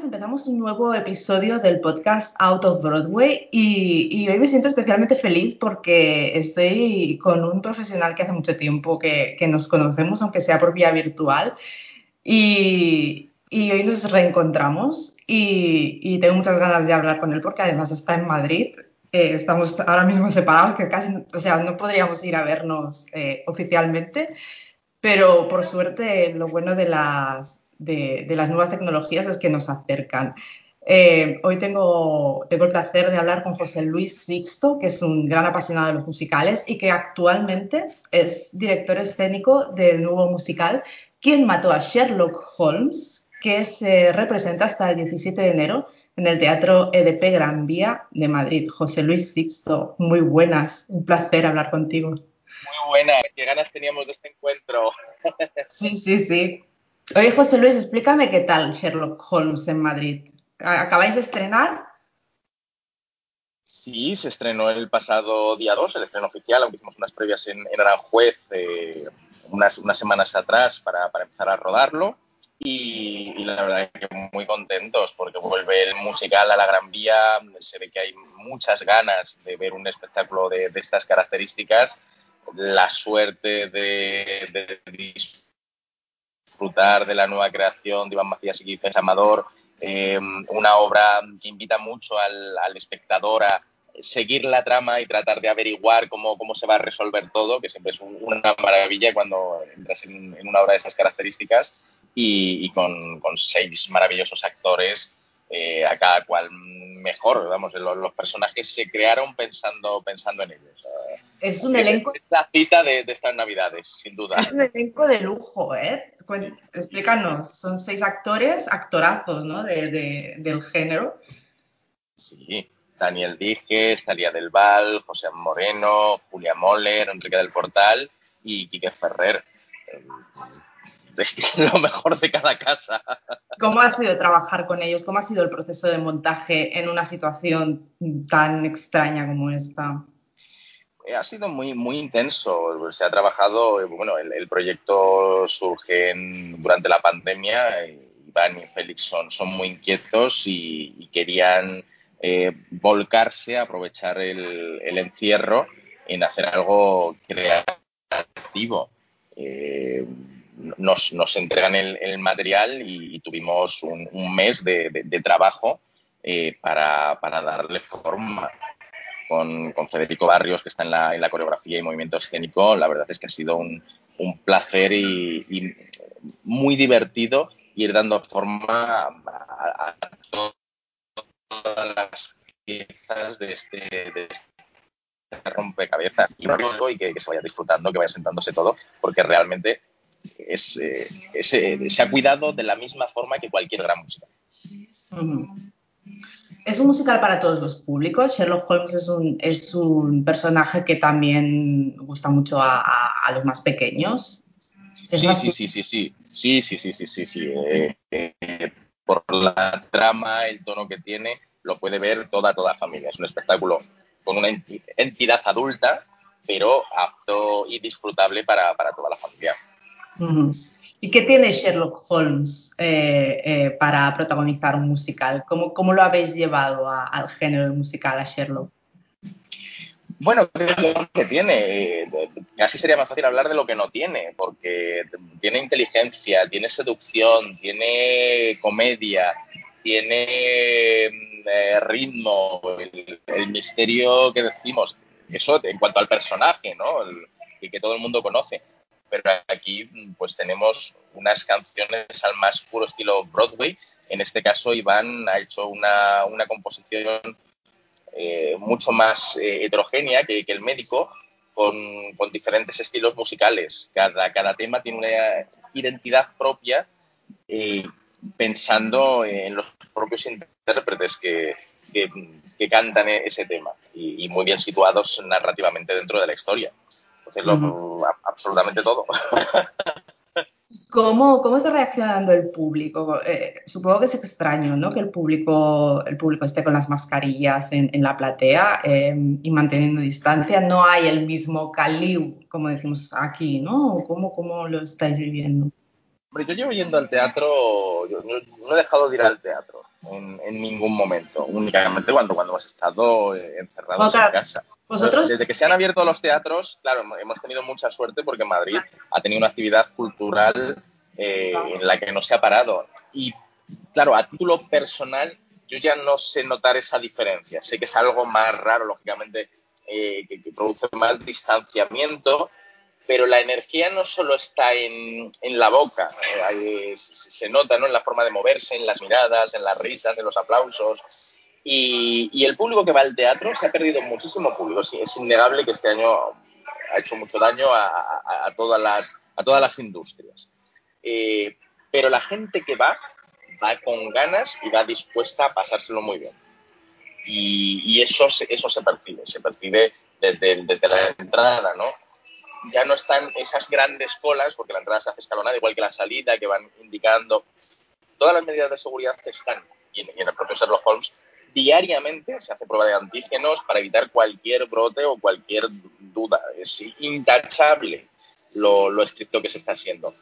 Buenas. 0.00 0.04
Empezamos 0.04 0.46
un 0.46 0.58
nuevo 0.58 0.94
episodio 0.94 1.58
del 1.58 1.80
podcast 1.80 2.34
Out 2.38 2.64
of 2.64 2.82
Broadway 2.82 3.48
y, 3.50 4.08
y, 4.10 4.28
hoy 4.28 4.38
me 4.38 4.46
siento 4.46 4.68
especialmente 4.68 5.14
feliz 5.14 5.56
porque 5.56 6.36
estoy 6.38 7.18
con 7.22 7.44
un 7.44 7.60
profesional 7.60 8.14
que 8.14 8.22
hace 8.22 8.32
mucho 8.32 8.56
tiempo 8.56 8.98
que, 8.98 9.36
que 9.38 9.46
nos 9.46 9.68
conocemos, 9.68 10.22
aunque 10.22 10.40
sea 10.40 10.58
por 10.58 10.72
vía 10.72 10.90
virtual, 10.90 11.54
y, 12.24 13.30
y 13.50 13.72
hoy 13.72 13.84
nos 13.84 14.10
reencontramos 14.10 15.16
y, 15.26 16.00
y, 16.02 16.18
tengo 16.18 16.34
muchas 16.36 16.58
ganas 16.58 16.86
de 16.86 16.92
hablar 16.92 17.20
con 17.20 17.32
él 17.32 17.40
porque 17.40 17.62
además 17.62 17.90
está 17.90 18.14
en 18.14 18.26
Madrid. 18.26 18.74
Eh, 19.12 19.32
estamos 19.32 19.80
ahora 19.80 20.04
mismo 20.04 20.30
separados, 20.30 20.76
que 20.76 20.88
casi, 20.88 21.14
o 21.32 21.38
sea, 21.38 21.58
no 21.58 21.76
podríamos 21.76 22.24
ir 22.24 22.36
a 22.36 22.44
vernos 22.44 23.06
eh, 23.12 23.42
oficialmente, 23.46 24.34
pero 25.00 25.48
por 25.48 25.64
suerte 25.64 26.32
lo 26.34 26.46
bueno 26.46 26.74
de 26.74 26.88
las, 26.88 27.59
de, 27.80 28.26
de, 28.28 28.36
las 28.36 28.50
nuevas 28.50 28.70
tecnologías 28.70 29.26
es 29.26 29.38
que 29.38 29.50
nos 29.50 29.68
acercan. 29.68 30.34
Eh, 30.86 31.40
hoy 31.42 31.58
tengo, 31.58 32.46
tengo 32.48 32.64
el 32.64 32.70
placer 32.70 33.10
de 33.10 33.18
hablar 33.18 33.42
con 33.42 33.52
José 33.52 33.82
Luis 33.82 34.24
Sixto, 34.24 34.78
que 34.78 34.86
es 34.86 35.02
un 35.02 35.28
gran 35.28 35.44
apasionado 35.44 35.88
de 35.88 35.94
los 35.94 36.06
musicales 36.06 36.64
y 36.66 36.78
que 36.78 36.90
actualmente 36.90 37.84
es 38.10 38.50
director 38.52 38.98
escénico 38.98 39.66
del 39.72 40.02
nuevo 40.02 40.28
musical 40.28 40.82
¿Quién 41.20 41.44
mató 41.44 41.70
a 41.70 41.78
Sherlock 41.78 42.40
Holmes? 42.58 43.30
que 43.42 43.64
se 43.64 44.12
representa 44.12 44.66
hasta 44.66 44.90
el 44.90 44.96
17 44.96 45.40
de 45.40 45.48
enero 45.48 45.88
en 46.16 46.26
el 46.26 46.38
Teatro 46.38 46.90
EDP 46.92 47.32
Gran 47.32 47.66
Vía 47.66 48.06
de 48.10 48.28
Madrid. 48.28 48.68
José 48.68 49.02
Luis 49.02 49.32
Sixto, 49.32 49.96
muy 49.98 50.20
buenas, 50.20 50.86
un 50.88 51.06
placer 51.06 51.46
hablar 51.46 51.70
contigo. 51.70 52.10
Muy 52.10 52.88
buenas, 52.88 53.24
qué 53.34 53.46
ganas 53.46 53.70
teníamos 53.72 54.04
de 54.06 54.12
este 54.12 54.28
encuentro. 54.28 54.92
Sí, 55.68 55.96
sí, 55.96 56.18
sí. 56.18 56.64
Oye, 57.16 57.32
José 57.32 57.58
Luis, 57.58 57.74
explícame 57.74 58.30
qué 58.30 58.40
tal 58.40 58.72
Sherlock 58.72 59.20
Holmes 59.32 59.66
en 59.66 59.80
Madrid. 59.80 60.30
¿Acabáis 60.58 61.14
de 61.14 61.20
estrenar? 61.20 61.86
Sí, 63.64 64.14
se 64.14 64.28
estrenó 64.28 64.70
el 64.70 64.88
pasado 64.88 65.56
día 65.56 65.74
2, 65.74 65.96
el 65.96 66.04
estreno 66.04 66.28
oficial, 66.28 66.62
aunque 66.62 66.76
hicimos 66.76 66.98
unas 66.98 67.12
previas 67.12 67.48
en, 67.48 67.64
Aranjuez 67.78 68.46
eh, 68.50 69.04
unas, 69.50 69.80
semanas 69.94 70.34
atrás 70.36 70.80
para, 70.80 71.10
empezar 71.20 71.48
a 71.48 71.56
rodarlo. 71.56 72.16
Y, 72.58 73.42
la 73.44 73.62
verdad 73.62 73.90
que 73.90 74.06
muy 74.32 74.44
contentos 74.44 75.14
porque 75.16 75.38
vuelve 75.38 75.84
el 75.84 75.94
musical 75.96 76.50
a 76.50 76.56
la 76.56 76.66
Gran 76.66 76.90
Vía, 76.90 77.40
se 77.58 77.78
ve 77.78 77.90
que 77.90 78.00
hay 78.00 78.14
muchas 78.36 78.82
ganas 78.82 79.42
de 79.44 79.56
ver 79.56 79.72
un 79.72 79.86
espectáculo 79.86 80.48
de, 80.48 80.68
de 80.68 80.80
estas 80.80 81.06
características, 81.06 81.96
la 82.54 82.90
suerte 82.90 83.68
de, 83.68 84.48
de, 84.52 84.80
disfrutar 86.60 87.06
de 87.06 87.14
la 87.14 87.26
nueva 87.26 87.50
creación 87.50 88.08
de 88.08 88.14
Iván 88.14 88.28
Macías 88.28 88.60
y 88.60 88.64
Quizás 88.64 88.96
Amador, 88.96 89.46
eh, 89.80 90.18
una 90.50 90.76
obra 90.76 91.20
que 91.42 91.48
invita 91.48 91.78
mucho 91.78 92.18
al, 92.18 92.58
al, 92.58 92.76
espectador 92.76 93.44
a 93.44 93.62
seguir 94.00 94.44
la 94.44 94.62
trama 94.62 95.00
y 95.00 95.06
tratar 95.06 95.40
de 95.40 95.48
averiguar 95.48 96.08
cómo, 96.08 96.36
cómo 96.36 96.54
se 96.54 96.66
va 96.66 96.74
a 96.74 96.78
resolver 96.78 97.30
todo, 97.32 97.60
que 97.60 97.70
siempre 97.70 97.92
es 97.92 98.00
un, 98.00 98.18
una 98.20 98.54
maravilla 98.58 99.14
cuando 99.14 99.60
entras 99.74 100.04
en, 100.04 100.36
en, 100.38 100.46
una 100.46 100.60
obra 100.60 100.72
de 100.72 100.78
estas 100.78 100.94
características 100.94 101.86
y, 102.14 102.66
y 102.66 102.70
con, 102.72 103.20
con, 103.20 103.36
seis 103.38 103.88
maravillosos 103.88 104.44
actores, 104.44 105.19
eh, 105.52 105.84
a 105.84 105.98
cada 105.98 106.24
cual 106.24 106.48
mejor, 106.50 107.48
vamos, 107.48 107.74
los, 107.74 107.96
los, 107.96 108.12
personajes 108.14 108.72
se 108.72 108.88
crearon 108.88 109.34
pensando, 109.34 110.00
pensando 110.00 110.44
en 110.44 110.52
ellos. 110.52 110.88
Es 111.40 111.64
un 111.64 111.74
elenco. 111.74 112.12
Es 112.14 112.22
la 112.30 112.48
cita 112.52 112.84
de, 112.84 113.02
de, 113.02 113.12
estas 113.12 113.34
navidades, 113.34 113.88
sin 113.88 114.14
duda. 114.14 114.36
Es 114.36 114.52
un 114.52 114.60
elenco 114.60 115.08
de 115.08 115.20
lujo, 115.20 115.74
¿eh? 115.74 116.14
Explícanos, 116.72 117.58
son 117.58 117.80
seis 117.80 118.00
actores, 118.02 118.68
actorazos, 118.70 119.44
¿no? 119.44 119.64
De, 119.64 119.90
de, 119.90 120.34
del 120.38 120.62
género. 120.62 121.20
Sí, 122.14 122.70
Daniel 122.96 123.36
Díez, 123.36 124.04
Talía 124.04 124.30
del 124.30 124.50
Val, 124.50 125.02
José 125.04 125.28
Moreno, 125.32 126.20
Julia 126.30 126.54
Moller, 126.54 127.08
Enrique 127.08 127.36
del 127.36 127.50
Portal 127.50 128.08
y 128.44 128.68
Quique 128.68 128.90
Ferrer 128.90 129.42
lo 131.72 131.78
mejor 131.78 132.18
de 132.18 132.30
cada 132.30 132.58
casa. 132.58 133.02
¿Cómo 133.58 133.80
ha 133.80 133.90
sido 133.90 134.16
trabajar 134.18 134.66
con 134.66 134.82
ellos? 134.82 135.02
¿Cómo 135.02 135.18
ha 135.18 135.22
sido 135.22 135.42
el 135.42 135.50
proceso 135.50 135.88
de 135.88 135.98
montaje 135.98 136.78
en 136.78 136.88
una 136.88 137.04
situación 137.04 137.90
tan 138.28 138.64
extraña 138.64 139.26
como 139.26 139.50
esta? 139.50 140.04
Ha 141.16 141.24
sido 141.24 141.48
muy, 141.48 141.74
muy 141.74 141.98
intenso. 141.98 142.90
Se 142.90 143.04
ha 143.04 143.10
trabajado, 143.10 143.86
bueno, 143.88 144.18
el, 144.18 144.32
el 144.32 144.48
proyecto 144.48 145.46
surge 145.46 146.10
en, 146.10 146.62
durante 146.62 146.88
la 146.88 147.00
pandemia. 147.00 147.86
Iván 147.86 148.58
y 148.58 148.66
Félix 148.66 149.02
son, 149.02 149.30
son 149.30 149.48
muy 149.48 149.68
inquietos 149.68 150.46
y, 150.46 150.94
y 150.98 151.08
querían 151.08 151.84
eh, 152.20 152.52
volcarse, 152.70 153.58
aprovechar 153.58 154.18
el, 154.18 154.80
el, 154.82 154.98
encierro 154.98 155.66
en 156.06 156.22
hacer 156.22 156.44
algo 156.46 157.16
creativo. 157.26 158.90
Eh, 159.34 160.06
nos, 160.78 161.12
nos 161.12 161.36
entregan 161.36 161.74
el, 161.74 161.98
el 162.00 162.18
material 162.18 162.82
y, 162.82 163.16
y, 163.16 163.20
tuvimos 163.20 163.82
un, 163.82 164.08
un 164.12 164.34
mes 164.34 164.62
de, 164.64 164.90
de, 164.90 165.02
de 165.04 165.22
trabajo 165.22 165.80
eh, 166.22 166.56
para, 166.60 167.18
para, 167.20 167.42
darle 167.42 167.80
forma. 167.80 168.50
Con, 169.28 169.70
con, 169.72 169.88
Federico 169.88 170.26
Barrios, 170.26 170.60
que 170.60 170.70
está 170.70 170.82
en 170.82 170.90
la, 170.90 171.14
en 171.14 171.20
la, 171.20 171.30
coreografía 171.30 171.78
y 171.78 171.82
movimiento 171.82 172.18
escénico, 172.18 172.74
la 172.74 172.88
verdad 172.88 173.06
es 173.08 173.16
que 173.16 173.26
ha 173.26 173.28
sido 173.28 173.58
un, 173.58 173.80
un 174.18 174.38
placer 174.38 174.92
y, 174.92 175.46
y, 175.48 175.72
muy 176.42 176.74
divertido 176.74 177.48
ir 177.76 177.92
dando 177.92 178.20
forma 178.24 178.64
a, 178.66 179.14
a 179.24 179.96
todas 181.48 181.94
las 181.94 182.34
piezas 182.64 183.38
de 183.38 183.52
este, 183.52 183.78
de 183.78 184.26
este 184.28 184.50
rompecabezas 185.50 186.30
y, 186.38 186.44
y 186.44 186.98
que, 186.98 187.12
que, 187.12 187.20
se 187.20 187.30
vaya 187.30 187.40
disfrutando, 187.42 187.92
que 187.92 187.98
vaya 187.98 188.08
sentándose 188.08 188.52
todo, 188.52 188.76
porque 189.00 189.22
realmente 189.22 189.80
es, 190.38 190.76
eh, 190.76 190.92
es, 191.34 191.54
eh, 191.54 191.90
se 191.90 192.02
ha 192.02 192.10
cuidado 192.10 192.52
de 192.52 192.62
la 192.62 192.76
misma 192.76 193.08
forma 193.08 193.38
que 193.38 193.50
cualquier 193.50 193.82
gran 193.82 194.00
música. 194.02 194.26
Es 196.66 196.78
un 196.78 196.86
musical 196.86 197.20
para 197.20 197.40
todos 197.40 197.60
los 197.60 197.76
públicos. 197.76 198.36
Sherlock 198.36 198.68
Holmes 198.70 198.94
es 198.94 199.08
un, 199.08 199.36
es 199.40 199.74
un 199.74 200.24
personaje 200.24 200.84
que 200.84 200.96
también 200.96 201.96
gusta 201.96 202.28
mucho 202.28 202.60
a, 202.60 202.80
a, 202.80 203.12
a 203.24 203.32
los 203.32 203.44
más 203.44 203.60
pequeños. 203.60 204.42
Sí, 205.08 205.18
sí, 205.18 205.50
sí, 205.52 205.68
sí, 205.68 205.82
sí, 205.82 206.14
sí, 206.22 206.62
sí, 206.62 206.78
sí, 206.78 206.92
sí, 206.92 207.06
sí, 207.06 207.26
sí. 207.26 207.52
Eh, 207.72 207.96
eh, 208.10 208.72
por 209.04 209.24
la 209.34 209.84
trama, 209.90 210.46
el 210.46 210.64
tono 210.64 210.86
que 210.86 210.98
tiene, 210.98 211.40
lo 211.62 211.78
puede 211.78 211.98
ver 211.98 212.28
toda, 212.28 212.54
toda 212.54 212.74
familia. 212.74 213.10
Es 213.10 213.18
un 213.18 213.24
espectáculo 213.24 213.78
con 214.22 214.36
una 214.36 214.48
entidad 214.96 215.40
adulta, 215.44 215.88
pero 216.46 216.84
apto 216.96 217.66
y 217.68 217.80
disfrutable 217.80 218.44
para, 218.44 218.74
para 218.74 218.92
toda 218.92 219.10
la 219.10 219.16
familia. 219.16 219.52
¿Y 221.00 221.10
qué 221.10 221.22
tiene 221.22 221.52
Sherlock 221.52 222.02
Holmes 222.08 222.72
eh, 222.76 223.40
eh, 223.44 223.70
para 223.70 224.12
protagonizar 224.14 224.74
un 224.74 224.88
musical? 224.88 225.44
¿Cómo, 225.48 225.72
cómo 225.72 225.92
lo 225.94 226.02
habéis 226.02 226.34
llevado 226.34 226.88
al 226.90 227.28
género 227.30 227.72
musical, 227.72 228.18
a 228.18 228.24
Sherlock? 228.24 228.70
Bueno, 230.18 230.46
que 231.14 231.24
tiene. 231.24 232.10
Casi 232.54 232.76
sería 232.76 232.98
más 232.98 233.08
fácil 233.08 233.24
hablar 233.24 233.48
de 233.48 233.54
lo 233.54 233.64
que 233.64 233.74
no 233.74 233.88
tiene, 233.88 234.34
porque 234.36 235.04
tiene 235.40 235.60
inteligencia, 235.60 236.46
tiene 236.50 236.68
seducción, 236.68 237.56
tiene 237.56 238.58
comedia, 238.60 239.32
tiene 239.82 240.26
eh, 241.06 241.80
ritmo, 241.80 242.60
el, 243.26 243.48
misterio 243.48 244.30
que 244.34 244.42
decimos. 244.42 244.98
Eso 245.30 245.58
en 245.64 245.78
cuanto 245.78 246.00
al 246.00 246.08
personaje, 246.08 246.74
¿no? 246.74 247.02
El 247.02 247.70
que 247.70 247.80
todo 247.80 247.94
el 247.94 248.00
mundo 248.00 248.22
conoce 248.22 248.60
pero 249.10 249.30
aquí 249.48 249.90
pues 250.16 250.36
tenemos 250.36 250.94
unas 251.14 251.44
canciones 251.44 252.24
al 252.24 252.36
más 252.36 252.60
puro 252.60 252.86
estilo 252.86 253.24
Broadway. 253.24 253.76
En 254.08 254.20
este 254.20 254.42
caso, 254.42 254.72
Iván 254.72 255.28
ha 255.28 255.38
hecho 255.38 255.66
una, 255.68 256.24
una 256.26 256.46
composición 256.46 257.36
eh, 258.12 258.56
mucho 258.58 258.92
más 258.92 259.36
eh, 259.36 259.64
heterogénea 259.64 260.24
que, 260.24 260.44
que, 260.44 260.52
el 260.52 260.60
médico, 260.60 261.12
con, 261.54 261.76
con, 262.16 262.32
diferentes 262.32 262.80
estilos 262.80 263.14
musicales. 263.16 263.90
Cada, 263.92 264.32
cada 264.32 264.54
tema 264.54 264.82
tiene 264.82 264.98
una 264.98 265.08
identidad 265.74 266.28
propia 266.36 266.86
eh, 267.46 267.84
pensando 268.36 269.24
en 269.24 269.54
los 269.54 269.66
propios 269.94 270.26
intérpretes 270.26 271.16
que, 271.16 271.54
que, 271.92 272.68
cantan 272.68 273.08
e-, 273.08 273.24
ese 273.26 273.46
tema 273.46 273.70
y, 273.94 274.28
muy 274.28 274.44
bien 274.44 274.58
situados 274.58 275.22
narrativamente 275.26 275.94
dentro 275.94 276.20
de 276.20 276.26
la 276.26 276.34
historia. 276.34 276.72
Entonces, 277.36 278.08
absolutamente 278.24 278.82
todo. 278.82 279.04
¿Cómo, 280.90 281.40
¿Cómo, 281.40 281.56
está 281.56 281.70
reaccionando 281.70 282.32
el 282.32 282.50
público? 282.50 283.20
Eh, 283.24 283.62
supongo 283.64 284.00
que 284.00 284.06
es 284.06 284.14
extraño, 284.14 284.76
¿no? 284.76 284.92
Que 284.92 284.98
el 284.98 285.10
público, 285.10 286.04
el 286.04 286.16
público 286.16 286.44
esté 286.44 286.64
con 286.64 286.72
las 286.72 286.88
mascarillas 286.88 287.70
en, 287.72 287.90
en 287.92 288.02
la 288.02 288.16
platea 288.16 288.80
eh, 288.82 289.14
y 289.42 289.50
manteniendo 289.50 290.00
distancia. 290.00 290.60
No 290.60 290.84
hay 290.84 291.06
el 291.06 291.26
mismo 291.26 291.70
caliu, 291.70 292.40
como 292.48 292.68
decimos 292.68 293.12
aquí, 293.12 293.60
¿no? 293.60 294.02
¿Cómo, 294.06 294.32
cómo 294.32 294.66
lo 294.66 294.80
estáis 294.80 295.16
viviendo? 295.16 295.70
Hombre, 296.30 296.46
yo 296.46 296.54
llevo 296.54 296.72
yendo 296.72 296.98
al 296.98 297.08
teatro, 297.08 297.46
yo 298.08 298.18
no, 298.22 298.74
he 298.74 298.76
dejado 298.76 299.08
de 299.08 299.16
ir 299.16 299.22
al 299.22 299.40
teatro 299.40 299.80
en, 300.10 300.40
en 300.44 300.60
ningún 300.60 300.96
momento, 300.96 301.44
únicamente 301.46 302.12
cuando, 302.12 302.34
cuando 302.34 302.52
hemos 302.52 302.66
estado 302.66 303.34
eh, 303.34 303.58
encerrados 303.58 304.14
en 304.14 304.30
casa. 304.32 304.64
¿Vosotros? 304.88 305.28
Desde 305.28 305.46
que 305.46 305.54
se 305.54 305.64
han 305.64 305.72
abierto 305.72 306.04
los 306.04 306.20
teatros, 306.20 306.80
claro, 306.82 307.02
hemos 307.20 307.40
tenido 307.40 307.62
mucha 307.62 307.90
suerte 307.90 308.24
porque 308.24 308.44
Madrid 308.44 308.78
ha 309.10 309.20
tenido 309.20 309.38
una 309.38 309.48
actividad 309.48 309.86
cultural 309.94 310.82
eh, 311.16 311.52
en 311.74 311.86
la 311.86 311.98
que 312.00 312.10
no 312.10 312.20
se 312.20 312.34
ha 312.34 312.40
parado. 312.40 312.88
Y 313.12 313.32
claro, 313.94 314.16
a 314.16 314.28
título 314.28 314.58
personal, 314.68 315.30
yo 315.68 315.78
ya 315.78 315.94
no 315.96 316.18
sé 316.18 316.42
notar 316.42 316.76
esa 316.76 316.98
diferencia. 316.98 317.62
Sé 317.62 317.78
que 317.78 317.84
es 317.84 317.94
algo 317.94 318.24
más 318.24 318.58
raro, 318.58 318.86
lógicamente, 318.86 319.50
eh, 319.86 320.26
que, 320.28 320.42
que, 320.42 320.52
produce 320.52 320.88
más 320.92 321.24
distanciamiento, 321.24 322.50
pero 323.10 323.26
la 323.26 323.40
energía 323.40 323.90
no 323.90 324.04
solo 324.04 324.36
está 324.36 324.72
en, 324.72 325.32
en 325.40 325.58
la 325.58 325.68
boca, 325.68 326.08
eh, 326.52 326.94
se 326.96 327.48
nota 327.48 327.76
¿no? 327.76 327.86
en 327.86 327.92
la 327.92 328.02
forma 328.02 328.22
de 328.22 328.30
moverse, 328.30 328.76
en 328.76 328.86
las 328.86 329.00
miradas, 329.00 329.52
en 329.54 329.64
las 329.64 329.76
risas, 329.80 330.16
en 330.16 330.24
los 330.24 330.36
aplausos. 330.36 331.02
Y, 331.64 332.30
y 332.32 332.44
el 332.44 332.56
público 332.56 332.84
que 332.84 332.92
va 332.92 333.00
al 333.00 333.16
teatro 333.16 333.52
se 333.56 333.66
ha 333.66 333.72
perdido 333.72 334.00
muchísimo 334.02 334.56
público. 334.56 334.84
Sí, 334.84 335.00
es 335.00 335.16
innegable 335.16 335.64
que 335.64 335.72
este 335.72 335.88
año 335.88 336.08
ha 336.08 336.98
hecho 337.00 337.16
mucho 337.16 337.40
daño 337.40 337.66
a, 337.74 337.88
a, 337.88 338.46
a 338.46 338.54
todas, 338.54 338.80
las, 338.80 339.16
a 339.34 339.42
todas 339.42 339.60
las 339.60 339.76
industrias. 339.80 340.48
Eh, 341.02 341.58
pero 341.90 342.10
la 342.10 342.20
gente 342.20 342.62
que 342.62 342.76
va, 342.76 342.96
va 343.60 343.76
con 343.80 344.08
ganas 344.10 344.56
y 344.62 344.70
va 344.70 344.84
dispuesta 344.84 345.46
a 345.46 345.52
pasárselo 345.52 346.00
muy 346.00 346.20
bien. 346.20 346.36
Y, 347.24 347.82
y 347.84 348.02
eso, 348.02 348.28
eso 348.48 348.68
se 348.68 348.82
percibe, 348.82 349.22
se 349.24 349.40
percibe 349.40 349.92
desde, 350.20 350.62
desde 350.62 350.86
la 350.86 351.08
entrada, 351.18 351.74
¿no? 351.74 351.86
Ya 352.72 352.84
no 352.84 352.94
están 352.94 353.32
esas 353.36 353.68
grandes 353.70 354.14
colas, 354.20 354.54
porque 354.54 354.72
la 354.72 354.80
entrada 354.80 355.00
se 355.00 355.10
hace 355.10 355.20
escalonada, 355.20 355.56
igual 355.56 355.74
que 355.74 355.80
la 355.80 355.90
salida, 355.90 356.38
que 356.38 356.46
van 356.46 356.70
indicando. 356.80 357.44
Todas 358.18 358.34
las 358.34 358.44
medidas 358.44 358.70
de 358.70 358.76
seguridad 358.76 359.16
están, 359.24 359.62
y 359.92 360.02
en, 360.02 360.08
el 360.16 360.34
propio 360.34 360.54
Sherlock 360.54 360.86
Holmes, 360.86 361.12
diariamente 361.54 362.40
se 362.40 362.52
hace 362.52 362.66
prueba 362.66 362.86
de 362.86 362.94
antígenos 362.94 363.62
para 363.64 363.80
evitar 363.80 364.10
cualquier 364.10 364.66
brote 364.68 365.04
o 365.04 365.16
cualquier 365.16 365.64
duda. 365.98 366.40
Es 366.56 366.82
intachable 366.98 368.08
lo, 368.54 368.90
lo 368.90 369.02
estricto 369.02 369.42
que 369.42 369.48
se 369.48 369.58
está 369.58 369.72
haciendo. 369.72 370.14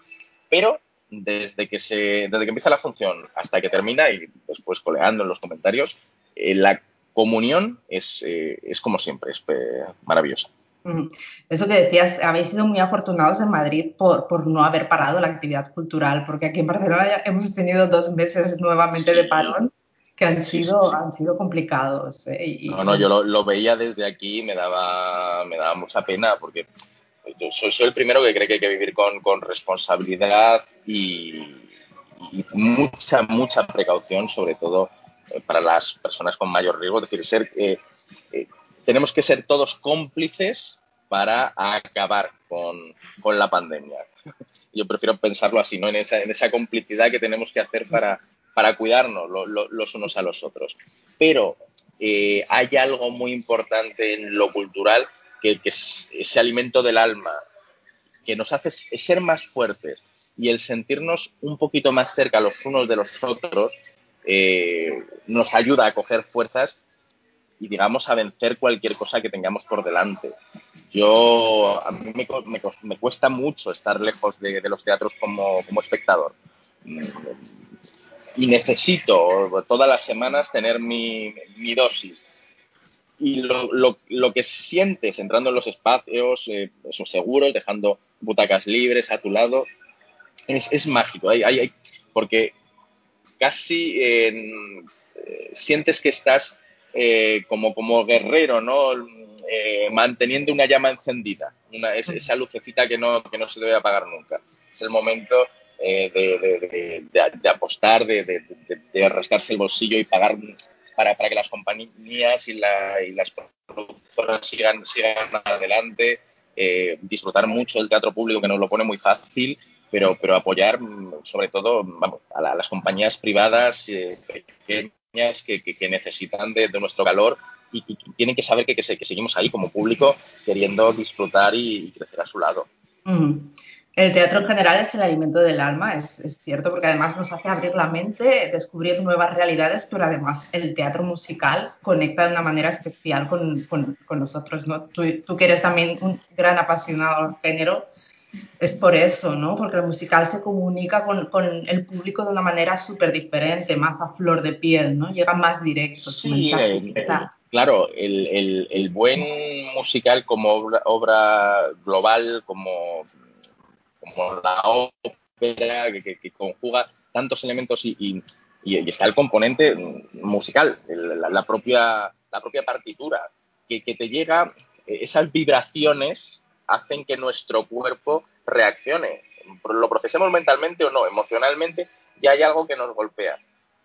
Pero 0.49 0.81
desde 1.11 1.69
que, 1.69 1.79
se, 1.79 2.29
desde 2.31 2.45
que 2.45 2.51
empieza 2.51 2.71
la 2.71 2.79
función 2.79 3.29
hasta 3.35 3.61
que 3.61 3.69
termina, 3.69 4.11
y 4.11 4.29
después 4.47 4.81
coleando 4.81 5.23
en 5.23 5.29
los 5.29 5.41
comentarios, 5.41 5.97
eh, 6.37 6.55
la 6.55 6.83
comunión 7.13 7.81
es, 7.89 8.23
eh, 8.23 8.59
es 8.63 8.81
como 8.81 8.99
siempre, 8.99 9.31
es 9.31 9.43
eh, 9.49 9.85
maravillosa. 10.05 10.51
Eso 11.49 11.67
que 11.67 11.83
decías, 11.83 12.19
habéis 12.23 12.49
sido 12.49 12.67
muy 12.67 12.79
afortunados 12.79 13.41
en 13.41 13.51
Madrid 13.51 13.93
por, 13.97 14.27
por, 14.27 14.47
no 14.47 14.65
haber 14.65 14.89
parado 14.89 15.21
la 15.21 15.29
actividad 15.29 15.73
cultural, 15.73 16.25
porque 16.27 16.47
aquí 16.47 16.61
en 16.61 16.67
Barcelona 16.67 17.09
ya 17.09 17.23
hemos 17.25 17.55
tenido 17.55 17.87
dos 17.89 18.15
meses 18.15 18.59
nuevamente 18.61 19.11
sí. 19.11 19.15
de 19.15 19.25
parón 19.25 19.73
que 20.17 20.25
han, 20.25 20.43
sí, 20.45 20.65
sido, 20.65 20.83
sí, 20.83 20.97
han 20.99 21.13
sido 21.13 21.37
complicados. 21.37 22.27
¿eh? 22.27 22.59
Y, 22.61 22.69
no, 22.71 22.85
no, 22.85 22.97
yo 22.97 23.09
lo, 23.09 23.23
lo, 23.23 23.45
veía 23.45 23.77
desde 23.77 24.05
aquí 24.05 24.41
y 24.41 24.43
me 24.43 24.55
daba, 24.55 25.45
me 25.45 25.57
daba 25.57 25.75
mucha 25.75 26.03
pena, 26.03 26.31
porque 26.41 26.67
yo 27.39 27.49
soy, 27.51 27.71
soy, 27.71 27.87
el 27.87 27.95
primero 27.95 28.23
que 28.23 28.35
cree 28.35 28.47
que 28.47 28.55
hay 28.55 28.61
que 28.61 28.69
vivir 28.69 28.95
con, 28.95 29.21
con 29.21 29.41
responsabilidad 29.41 30.61
y, 30.87 31.37
y, 32.33 32.45
mucha, 32.53 33.23
mucha 33.23 33.67
precaución, 33.67 34.29
sobre 34.29 34.55
todo 34.55 34.91
eh, 35.35 35.41
para 35.41 35.61
las 35.61 35.95
personas 35.95 36.37
con 36.37 36.51
mayor 36.51 36.81
riesgo, 36.81 37.01
es 37.01 37.11
decir, 37.11 37.25
ser... 37.25 37.51
Eh, 37.57 37.79
eh, 38.33 38.49
tenemos 38.89 39.13
que 39.13 39.21
ser 39.21 39.43
todos 39.43 39.75
cómplices 39.75 40.79
para 41.11 41.53
acabar 41.55 42.31
con, 42.49 42.95
la 43.37 43.51
pandemia. 43.51 43.99
Yo 44.73 44.87
prefiero 44.87 45.19
pensarlo 45.19 45.61
así, 45.61 45.79
¿no? 45.79 45.89
En 45.89 45.97
esa, 45.97 46.51
complicidad 46.51 47.11
que 47.11 47.19
tenemos 47.19 47.53
que 47.53 47.61
hacer 47.61 47.87
para, 47.87 48.19
cuidarnos 48.79 49.29
lo, 49.29 49.45
lo, 49.45 49.69
los 49.69 49.95
unos 49.95 50.17
a 50.17 50.23
los 50.23 50.43
otros. 50.43 50.79
Pero 51.19 51.59
eh, 52.01 52.43
hay 52.49 52.75
algo 52.79 53.11
muy 53.11 53.33
importante 53.33 54.15
en 54.15 54.33
lo 54.33 54.51
cultural 54.51 55.07
que, 55.43 55.61
que, 55.61 55.69
es 55.69 56.11
ese 56.15 56.41
alimento 56.41 56.83
del 56.83 56.97
alma, 56.97 57.35
que 58.25 58.37
nos 58.37 58.55
hace 58.55 58.71
ser 58.71 59.21
más 59.21 59.49
fuertes 59.49 60.33
y 60.35 60.49
el 60.49 60.61
sentirnos 60.61 61.35
un 61.43 61.59
poquito 61.59 61.93
más 61.93 62.15
cerca 62.15 62.41
los 62.41 62.65
unos 62.65 62.89
de 62.89 62.97
los 62.97 63.23
otros 63.23 63.71
eh, 64.25 64.93
nos 65.27 65.55
ayuda 65.55 65.85
a 65.85 65.93
coger 65.93 66.25
fuerzas 66.25 66.81
y 67.61 67.69
digamos 67.69 68.09
a 68.09 68.15
vencer 68.15 68.59
cualquier 68.59 68.95
cosa 68.95 69.21
que 69.21 69.31
tengamos 69.31 69.65
por 69.65 69.83
delante. 69.83 70.29
Yo, 70.91 71.83
a 71.85 71.91
mí 71.91 72.13
me, 72.15 72.97
cuesta 72.97 73.29
mucho 73.29 73.71
estar 73.71 74.01
lejos 74.01 74.39
de, 74.39 74.61
los 74.63 74.85
teatros 74.85 75.15
como, 75.15 75.59
espectador. 75.81 76.35
Y 78.37 78.47
necesito 78.47 79.65
todas 79.67 79.89
las 79.89 80.03
semanas 80.03 80.53
tener 80.53 80.79
mi, 80.79 81.35
dosis. 81.75 82.25
Y 83.19 83.43
lo, 83.43 84.33
que 84.33 84.43
sientes 84.45 85.19
entrando 85.19 85.51
en 85.51 85.57
los 85.57 85.67
espacios, 85.67 86.45
eh, 86.49 86.71
seguros, 87.05 87.53
dejando 87.53 87.99
butacas 88.21 88.67
libres 88.67 89.11
a 89.11 89.21
tu 89.21 89.31
lado, 89.31 89.65
es, 90.47 90.87
mágico. 90.87 91.31
Porque 92.13 92.53
casi 93.39 94.01
eh, 94.01 94.51
sientes 95.53 96.01
que 96.01 96.09
estás 96.09 96.61
eh, 96.93 97.45
como, 97.49 97.75
como 97.75 98.05
guerrero, 98.05 98.61
¿no? 98.61 98.93
Eh, 99.51 99.89
manteniendo 99.91 100.53
una 100.53 100.67
llama 100.67 100.91
encendida, 100.91 101.55
una, 101.73 101.95
es, 101.95 102.09
esa 102.11 102.37
lucecita 102.37 102.87
que 102.87 102.99
no, 102.99 103.23
que 103.23 103.39
no 103.39 103.49
se 103.49 103.61
debe 103.61 103.75
apagar 103.75 104.07
nunca. 104.07 104.41
Es 104.71 104.83
el 104.83 104.91
momento 104.91 105.35
eh, 105.79 106.11
de, 106.13 106.39
de, 106.39 106.69
de, 107.13 107.31
de, 107.41 107.49
apostar, 107.49 108.05
de, 108.05 109.09
rascarse 109.09 109.53
el 109.53 109.59
bolsillo 109.59 109.97
y 109.97 110.05
pagar 110.05 110.37
para, 110.97 111.17
para 111.17 111.29
que 111.29 111.35
las 111.35 111.49
compañías 111.49 112.49
y, 112.49 112.55
la, 112.55 113.01
y 113.01 113.13
las 113.13 113.31
productoras 113.31 114.47
sigan, 114.47 114.85
sigan 114.85 115.31
adelante, 115.45 116.21
eh, 116.57 116.99
disfrutar 117.01 117.47
mucho 117.47 117.79
del 117.79 117.89
teatro 117.89 118.13
público 118.13 118.41
que 118.41 118.49
nos 118.49 118.59
lo 118.59 118.67
pone 118.67 118.83
muy 118.83 118.99
fácil, 118.99 119.57
pero, 119.91 120.19
pero 120.21 120.35
apoyar 120.35 120.81
sobre 121.23 121.47
todo 121.49 121.85
vamos, 121.85 122.21
a, 122.35 122.41
la, 122.43 122.55
las 122.57 122.69
compañías 122.69 123.17
privadas 123.17 123.89
eh, 123.89 124.91
que, 125.45 125.63
que, 125.63 125.89
necesitan 125.89 126.55
de, 126.55 126.69
nuestro 126.81 127.05
calor 127.05 127.39
y, 127.73 127.85
y, 127.87 127.97
tienen 128.17 128.35
que 128.35 128.43
saber 128.43 128.67
que, 128.67 128.83
seguimos 128.83 129.37
ahí 129.37 129.51
como 129.51 129.71
público 129.71 130.15
queriendo 130.45 130.93
disfrutar 130.93 131.55
y, 131.55 131.93
crecer 131.93 132.21
a 132.21 132.27
su 132.27 132.39
lado. 132.39 132.67
Mm. 133.05 133.39
El 133.97 134.13
teatro 134.13 134.41
en 134.41 134.47
general 134.47 134.81
es 134.81 134.95
el 134.95 135.03
alimento 135.03 135.41
del 135.41 135.59
alma, 135.59 135.95
es, 135.95 136.23
cierto, 136.41 136.71
porque 136.71 136.87
además 136.87 137.17
nos 137.17 137.33
hace 137.33 137.49
abrir 137.49 137.75
la 137.75 137.89
mente, 137.89 138.49
descubrir 138.53 139.03
nuevas 139.03 139.35
realidades, 139.35 139.89
pero 139.91 140.05
además 140.05 140.51
el 140.53 140.73
teatro 140.73 141.03
musical 141.03 141.67
conecta 141.83 142.27
de 142.27 142.33
una 142.33 142.43
manera 142.43 142.69
especial 142.69 143.27
con 143.27 144.21
nosotros. 144.21 144.69
¿no? 144.69 144.85
Tú, 144.85 145.03
tú, 145.27 145.37
que 145.37 145.47
eres 145.47 145.63
también 145.63 145.97
un 146.03 146.21
gran 146.37 146.59
apasionado 146.59 147.27
del 147.27 147.37
género, 147.43 147.89
es 148.59 148.73
por 148.75 148.95
eso, 148.95 149.35
¿no? 149.35 149.57
Porque 149.57 149.77
el 149.77 149.85
musical 149.85 150.27
se 150.27 150.41
comunica 150.41 151.05
con, 151.05 151.27
con 151.27 151.45
el 151.45 151.87
público 151.87 152.25
de 152.25 152.31
una 152.31 152.43
manera 152.43 152.77
súper 152.77 153.13
diferente, 153.13 153.77
más 153.77 154.01
a 154.01 154.09
flor 154.09 154.43
de 154.43 154.53
piel, 154.53 154.99
¿no? 154.99 155.13
Llega 155.13 155.35
más 155.35 155.63
directo. 155.63 156.11
Sí, 156.11 156.53
el, 156.53 156.93
el, 156.95 157.07
claro, 157.51 157.89
el, 157.95 158.27
el, 158.27 158.69
el, 158.71 158.91
buen 158.91 159.73
musical 159.75 160.25
como 160.25 160.51
obra, 160.51 160.83
obra 160.85 161.69
global, 161.85 162.43
como, 162.45 163.05
como, 164.01 164.41
la 164.43 164.61
ópera, 164.65 165.93
que, 165.93 166.03
que, 166.03 166.19
que 166.19 166.31
conjuga 166.31 166.91
tantos 167.13 167.45
elementos 167.45 167.85
y, 167.85 167.97
y, 167.99 168.23
y, 168.65 168.89
está 168.89 169.07
el 169.07 169.15
componente 169.15 169.75
musical, 170.15 170.79
la, 170.89 171.29
la, 171.29 171.43
propia, 171.45 172.13
la 172.33 172.41
propia 172.41 172.65
partitura, 172.65 173.21
que, 173.69 173.83
que 173.83 173.95
te 173.95 174.09
llega 174.09 174.53
esas 174.87 175.31
vibraciones 175.31 176.43
hacen 176.69 177.05
que 177.05 177.17
nuestro 177.17 177.67
cuerpo 177.67 178.25
reaccione. 178.47 179.23
Lo 179.69 179.89
procesemos 179.89 180.31
mentalmente 180.31 180.85
o 180.85 180.91
no, 180.91 181.07
emocionalmente, 181.07 181.89
ya 182.21 182.33
hay 182.33 182.43
algo 182.43 182.67
que 182.67 182.77
nos 182.77 182.95
golpea. 182.95 183.37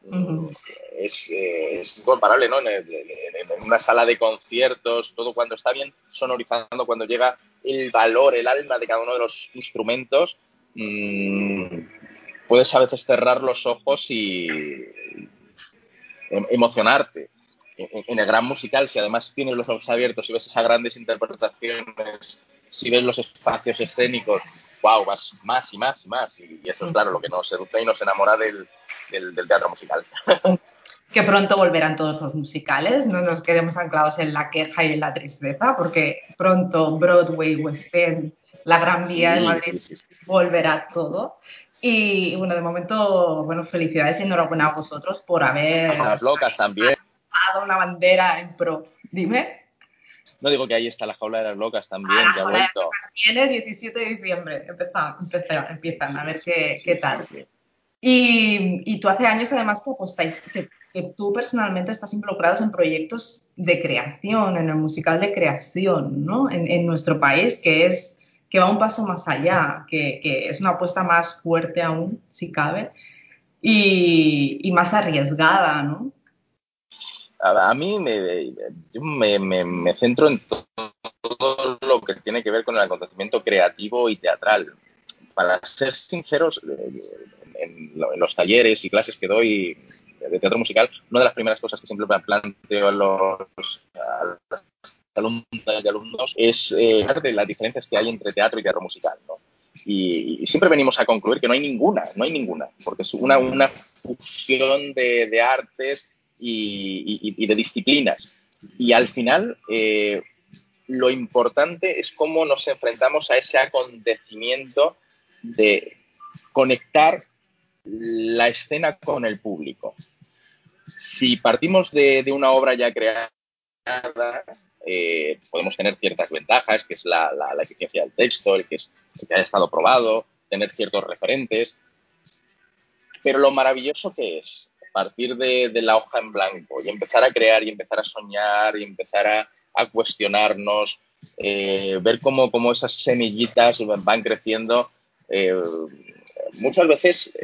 Uh 0.06 0.16
-huh. 0.16 0.50
es, 0.98 1.32
eh, 1.32 1.80
es, 1.80 2.00
incomparable, 2.00 2.50
¿no? 2.50 2.60
En, 2.60 2.68
el, 2.68 2.94
en, 2.94 3.64
una 3.64 3.80
sala 3.80 4.06
de 4.06 4.20
conciertos, 4.20 5.16
todo 5.16 5.34
cuando 5.34 5.56
está 5.56 5.72
bien 5.72 5.94
sonorizando, 6.10 6.86
cuando 6.86 7.06
llega 7.06 7.38
el 7.64 7.90
valor, 7.90 8.36
el 8.36 8.48
alma 8.48 8.78
de 8.78 8.88
cada 8.88 9.02
uno 9.02 9.14
de 9.14 9.20
los 9.20 9.50
instrumentos, 9.54 10.38
mmm, 10.76 11.88
puedes 12.50 12.76
a 12.76 12.80
veces 12.80 13.06
cerrar 13.06 13.42
los 13.42 13.66
ojos 13.66 14.08
y 14.10 14.48
em, 16.30 16.46
emocionarte. 16.50 17.30
En 17.76 18.20
el 18.20 18.26
gran 18.28 18.46
musical, 18.46 18.88
si 18.88 19.00
además 19.00 19.34
tienes 19.34 19.56
los 19.56 19.68
ojos 19.68 19.90
abiertos 19.90 20.30
y 20.30 20.34
ves 20.34 20.46
esas 20.46 20.64
grandes 20.64 20.96
interpretaciones, 20.96 22.40
si 22.74 22.90
ves 22.90 23.04
los 23.04 23.20
espacios 23.20 23.80
escénicos, 23.80 24.42
wow, 24.82 25.06
vas 25.06 25.40
más 25.44 25.74
y 25.74 25.78
más 25.78 26.06
y 26.06 26.10
más. 26.10 26.40
Y, 26.40 26.60
eso 26.66 26.86
es 26.86 26.92
claro 26.92 27.12
lo 27.12 27.22
que 27.22 27.30
nos 27.30 27.48
seduce 27.48 27.82
y 27.82 27.86
nos 27.86 28.02
enamora 28.02 28.36
del, 28.36 28.68
del 29.12 29.48
teatro 29.48 29.70
musical. 29.70 30.04
que 31.14 31.24
pronto 31.24 31.56
volverán 31.56 31.96
todos 31.96 32.20
los 32.20 32.34
musicales, 32.34 33.06
no 33.06 33.22
nos 33.22 33.44
quedemos 33.44 33.78
anclados 33.78 34.18
en 34.18 34.34
la 34.34 34.50
queja 34.50 34.84
y 34.84 34.94
en 34.94 35.00
la 35.00 35.14
tristeza, 35.14 35.76
porque 35.78 36.22
pronto 36.36 36.98
Broadway, 36.98 37.58
West 37.58 37.94
End, 37.94 38.34
la 38.66 38.80
Gran 38.80 39.04
Vía 39.04 39.36
de 39.36 39.42
Madrid 39.42 39.80
volverá 40.26 40.88
todo. 40.92 41.38
Y 41.82 42.36
bueno, 42.36 42.56
de 42.56 42.62
momento, 42.62 43.44
bueno, 43.44 43.64
felicidades 43.64 44.20
y 44.20 44.24
enhorabuena 44.24 44.70
a 44.70 44.76
vosotros 44.76 45.22
por 45.22 45.44
haber... 45.44 45.96
las 45.98 46.22
locas 46.22 46.58
también. 46.58 46.96
Dado 47.54 47.66
una 47.66 47.78
bandera 47.78 48.40
en 48.40 48.56
pro. 48.56 48.84
Dime. 49.12 49.63
No 50.44 50.52
digo 50.52 50.68
que 50.68 50.76
ahí 50.76 50.88
está 50.88 51.08
la 51.08 51.16
jaula 51.16 51.40
de 51.40 51.46
las 51.46 51.58
locas 51.58 51.90
también, 51.90 52.20
ah, 52.20 52.32
que 52.36 52.42
ha 52.42 52.44
vuelto. 52.44 52.90
Viene 53.24 53.44
el 53.44 53.50
17 53.50 54.00
de 54.00 54.06
diciembre, 54.06 54.68
empiezan, 54.68 56.18
a 56.18 56.24
ver 56.24 56.40
qué, 56.44 56.76
qué 56.84 56.96
tal. 56.96 57.26
Y, 58.00 58.84
y, 58.86 59.00
tú 59.00 59.10
hace 59.10 59.26
años 59.26 59.52
además 59.54 59.82
que 59.82 59.92
apostáis, 59.92 60.36
que 60.52 60.68
que 60.94 61.14
tú 61.18 61.34
personalmente 61.34 61.92
estás 61.92 62.14
involucrado 62.14 62.64
en 62.64 62.72
proyectos 62.72 63.44
de 63.56 63.82
creación, 63.82 64.58
en 64.58 64.70
el 64.70 64.76
musical 64.76 65.20
de 65.20 65.34
creación, 65.34 66.24
¿no? 66.24 66.52
En, 66.52 66.86
nuestro 66.86 67.20
país, 67.20 67.60
que 67.62 67.88
es 67.88 68.20
que 68.50 68.60
va 68.60 68.70
un 68.70 68.78
paso 68.78 69.04
más 69.08 69.28
allá, 69.28 69.86
que, 69.90 70.22
es 70.24 70.62
una 70.62 70.72
apuesta 70.72 71.04
más 71.04 71.42
fuerte 71.42 71.82
aún, 71.82 72.22
si 72.30 72.52
cabe, 72.52 72.92
y, 73.60 74.72
más 74.72 74.94
arriesgada, 74.94 75.82
¿no? 75.82 76.12
A, 77.46 77.74
mí 77.74 78.00
me, 78.00 79.36
me, 79.66 79.94
centro 79.94 80.30
en 80.30 80.42
todo 80.48 81.78
lo 81.82 82.00
que 82.00 82.16
tiene 82.16 82.42
que 82.42 82.52
ver 82.52 82.64
con 82.64 82.76
el 82.76 82.82
acontecimiento 82.82 83.44
creativo 83.44 84.08
y 84.08 84.16
teatral. 84.16 84.74
Para 85.34 85.60
ser 85.66 85.94
sinceros, 85.94 86.62
en, 87.56 87.92
los 88.16 88.34
talleres 88.34 88.86
y 88.86 88.90
clases 88.90 89.18
que 89.18 89.28
doy 89.28 89.78
de 90.20 90.40
teatro 90.40 90.58
musical, 90.58 90.90
una 91.12 91.20
de 91.20 91.26
las 91.26 91.34
primeras 91.34 91.60
cosas 91.60 91.82
que 91.82 91.88
siempre 91.88 92.08
planteo 92.26 92.88
a 92.88 92.92
los, 92.94 93.82
alumnos 95.14 95.46
y 95.52 95.88
alumnos 95.88 96.36
es 96.38 96.72
eh, 96.72 97.06
de 97.22 97.34
las 97.34 97.46
diferencias 97.48 97.88
que 97.88 97.98
hay 97.98 98.08
entre 98.08 98.32
teatro 98.32 98.58
y 98.58 98.64
teatro 98.64 98.80
musical. 98.80 99.18
¿no? 99.28 99.40
Y, 99.86 100.48
siempre 100.48 100.70
venimos 100.70 100.98
a 100.98 101.06
concluir 101.06 101.42
que 101.42 101.48
no 101.48 101.54
hay 101.54 101.60
ninguna, 101.60 102.04
no 102.16 102.24
hay 102.24 102.32
ninguna, 102.32 102.70
porque 102.86 103.02
es 103.02 103.14
una, 103.16 103.38
una 103.38 103.68
fusión 103.68 104.94
de, 104.94 105.28
de 105.28 105.42
artes 105.42 106.13
y, 106.40 107.46
de 107.46 107.56
disciplinas. 107.56 108.38
Y 108.78 108.94
al 108.94 109.08
final, 109.08 109.58
eh, 109.70 110.22
lo 110.88 111.10
importante 111.10 112.00
es 112.00 112.12
cómo 112.12 112.46
nos 112.46 112.68
enfrentamos 112.68 113.32
a 113.32 113.38
ese 113.38 113.58
acontecimiento 113.58 114.98
de 115.42 115.98
conectar 116.52 117.22
la 117.86 118.48
escena 118.48 118.98
con 118.98 119.26
el 119.26 119.40
público. 119.40 119.96
Si 120.88 121.38
partimos 121.38 121.92
de, 121.92 122.24
una 122.32 122.52
obra 122.52 122.76
ya 122.76 122.94
creada, 122.94 123.30
eh, 124.86 125.40
podemos 125.52 125.76
tener 125.76 125.98
ciertas 125.98 126.30
ventajas, 126.30 126.84
que 126.84 126.94
es 126.94 127.06
la, 127.06 127.30
eficiencia 127.62 128.04
del 128.04 128.14
texto, 128.14 128.56
el 128.56 128.68
que, 128.68 128.78
haya 129.30 129.42
estado 129.42 129.70
probado, 129.70 130.26
tener 130.50 130.74
ciertos 130.74 131.04
referentes. 131.04 131.78
Pero 133.24 133.40
lo 133.40 133.52
maravilloso 133.52 134.14
que 134.14 134.40
es 134.40 134.70
partir 134.94 135.36
de, 135.36 135.82
la 135.82 135.98
hoja 135.98 136.20
en 136.20 136.32
blanco 136.32 136.76
y 136.84 136.90
empezar 136.90 137.24
a 137.24 137.32
crear 137.32 137.64
y 137.64 137.70
empezar 137.70 138.00
a 138.00 138.04
soñar 138.04 138.78
y 138.78 138.84
empezar 138.84 139.28
a, 139.28 139.86
cuestionarnos, 139.92 141.00
eh, 141.38 142.00
ver 142.02 142.20
cómo, 142.22 142.72
esas 142.72 142.94
semillitas 142.94 143.82
van 144.04 144.22
creciendo. 144.22 144.90
Eh, 145.28 145.54
muchas 146.62 146.88
veces 146.88 147.38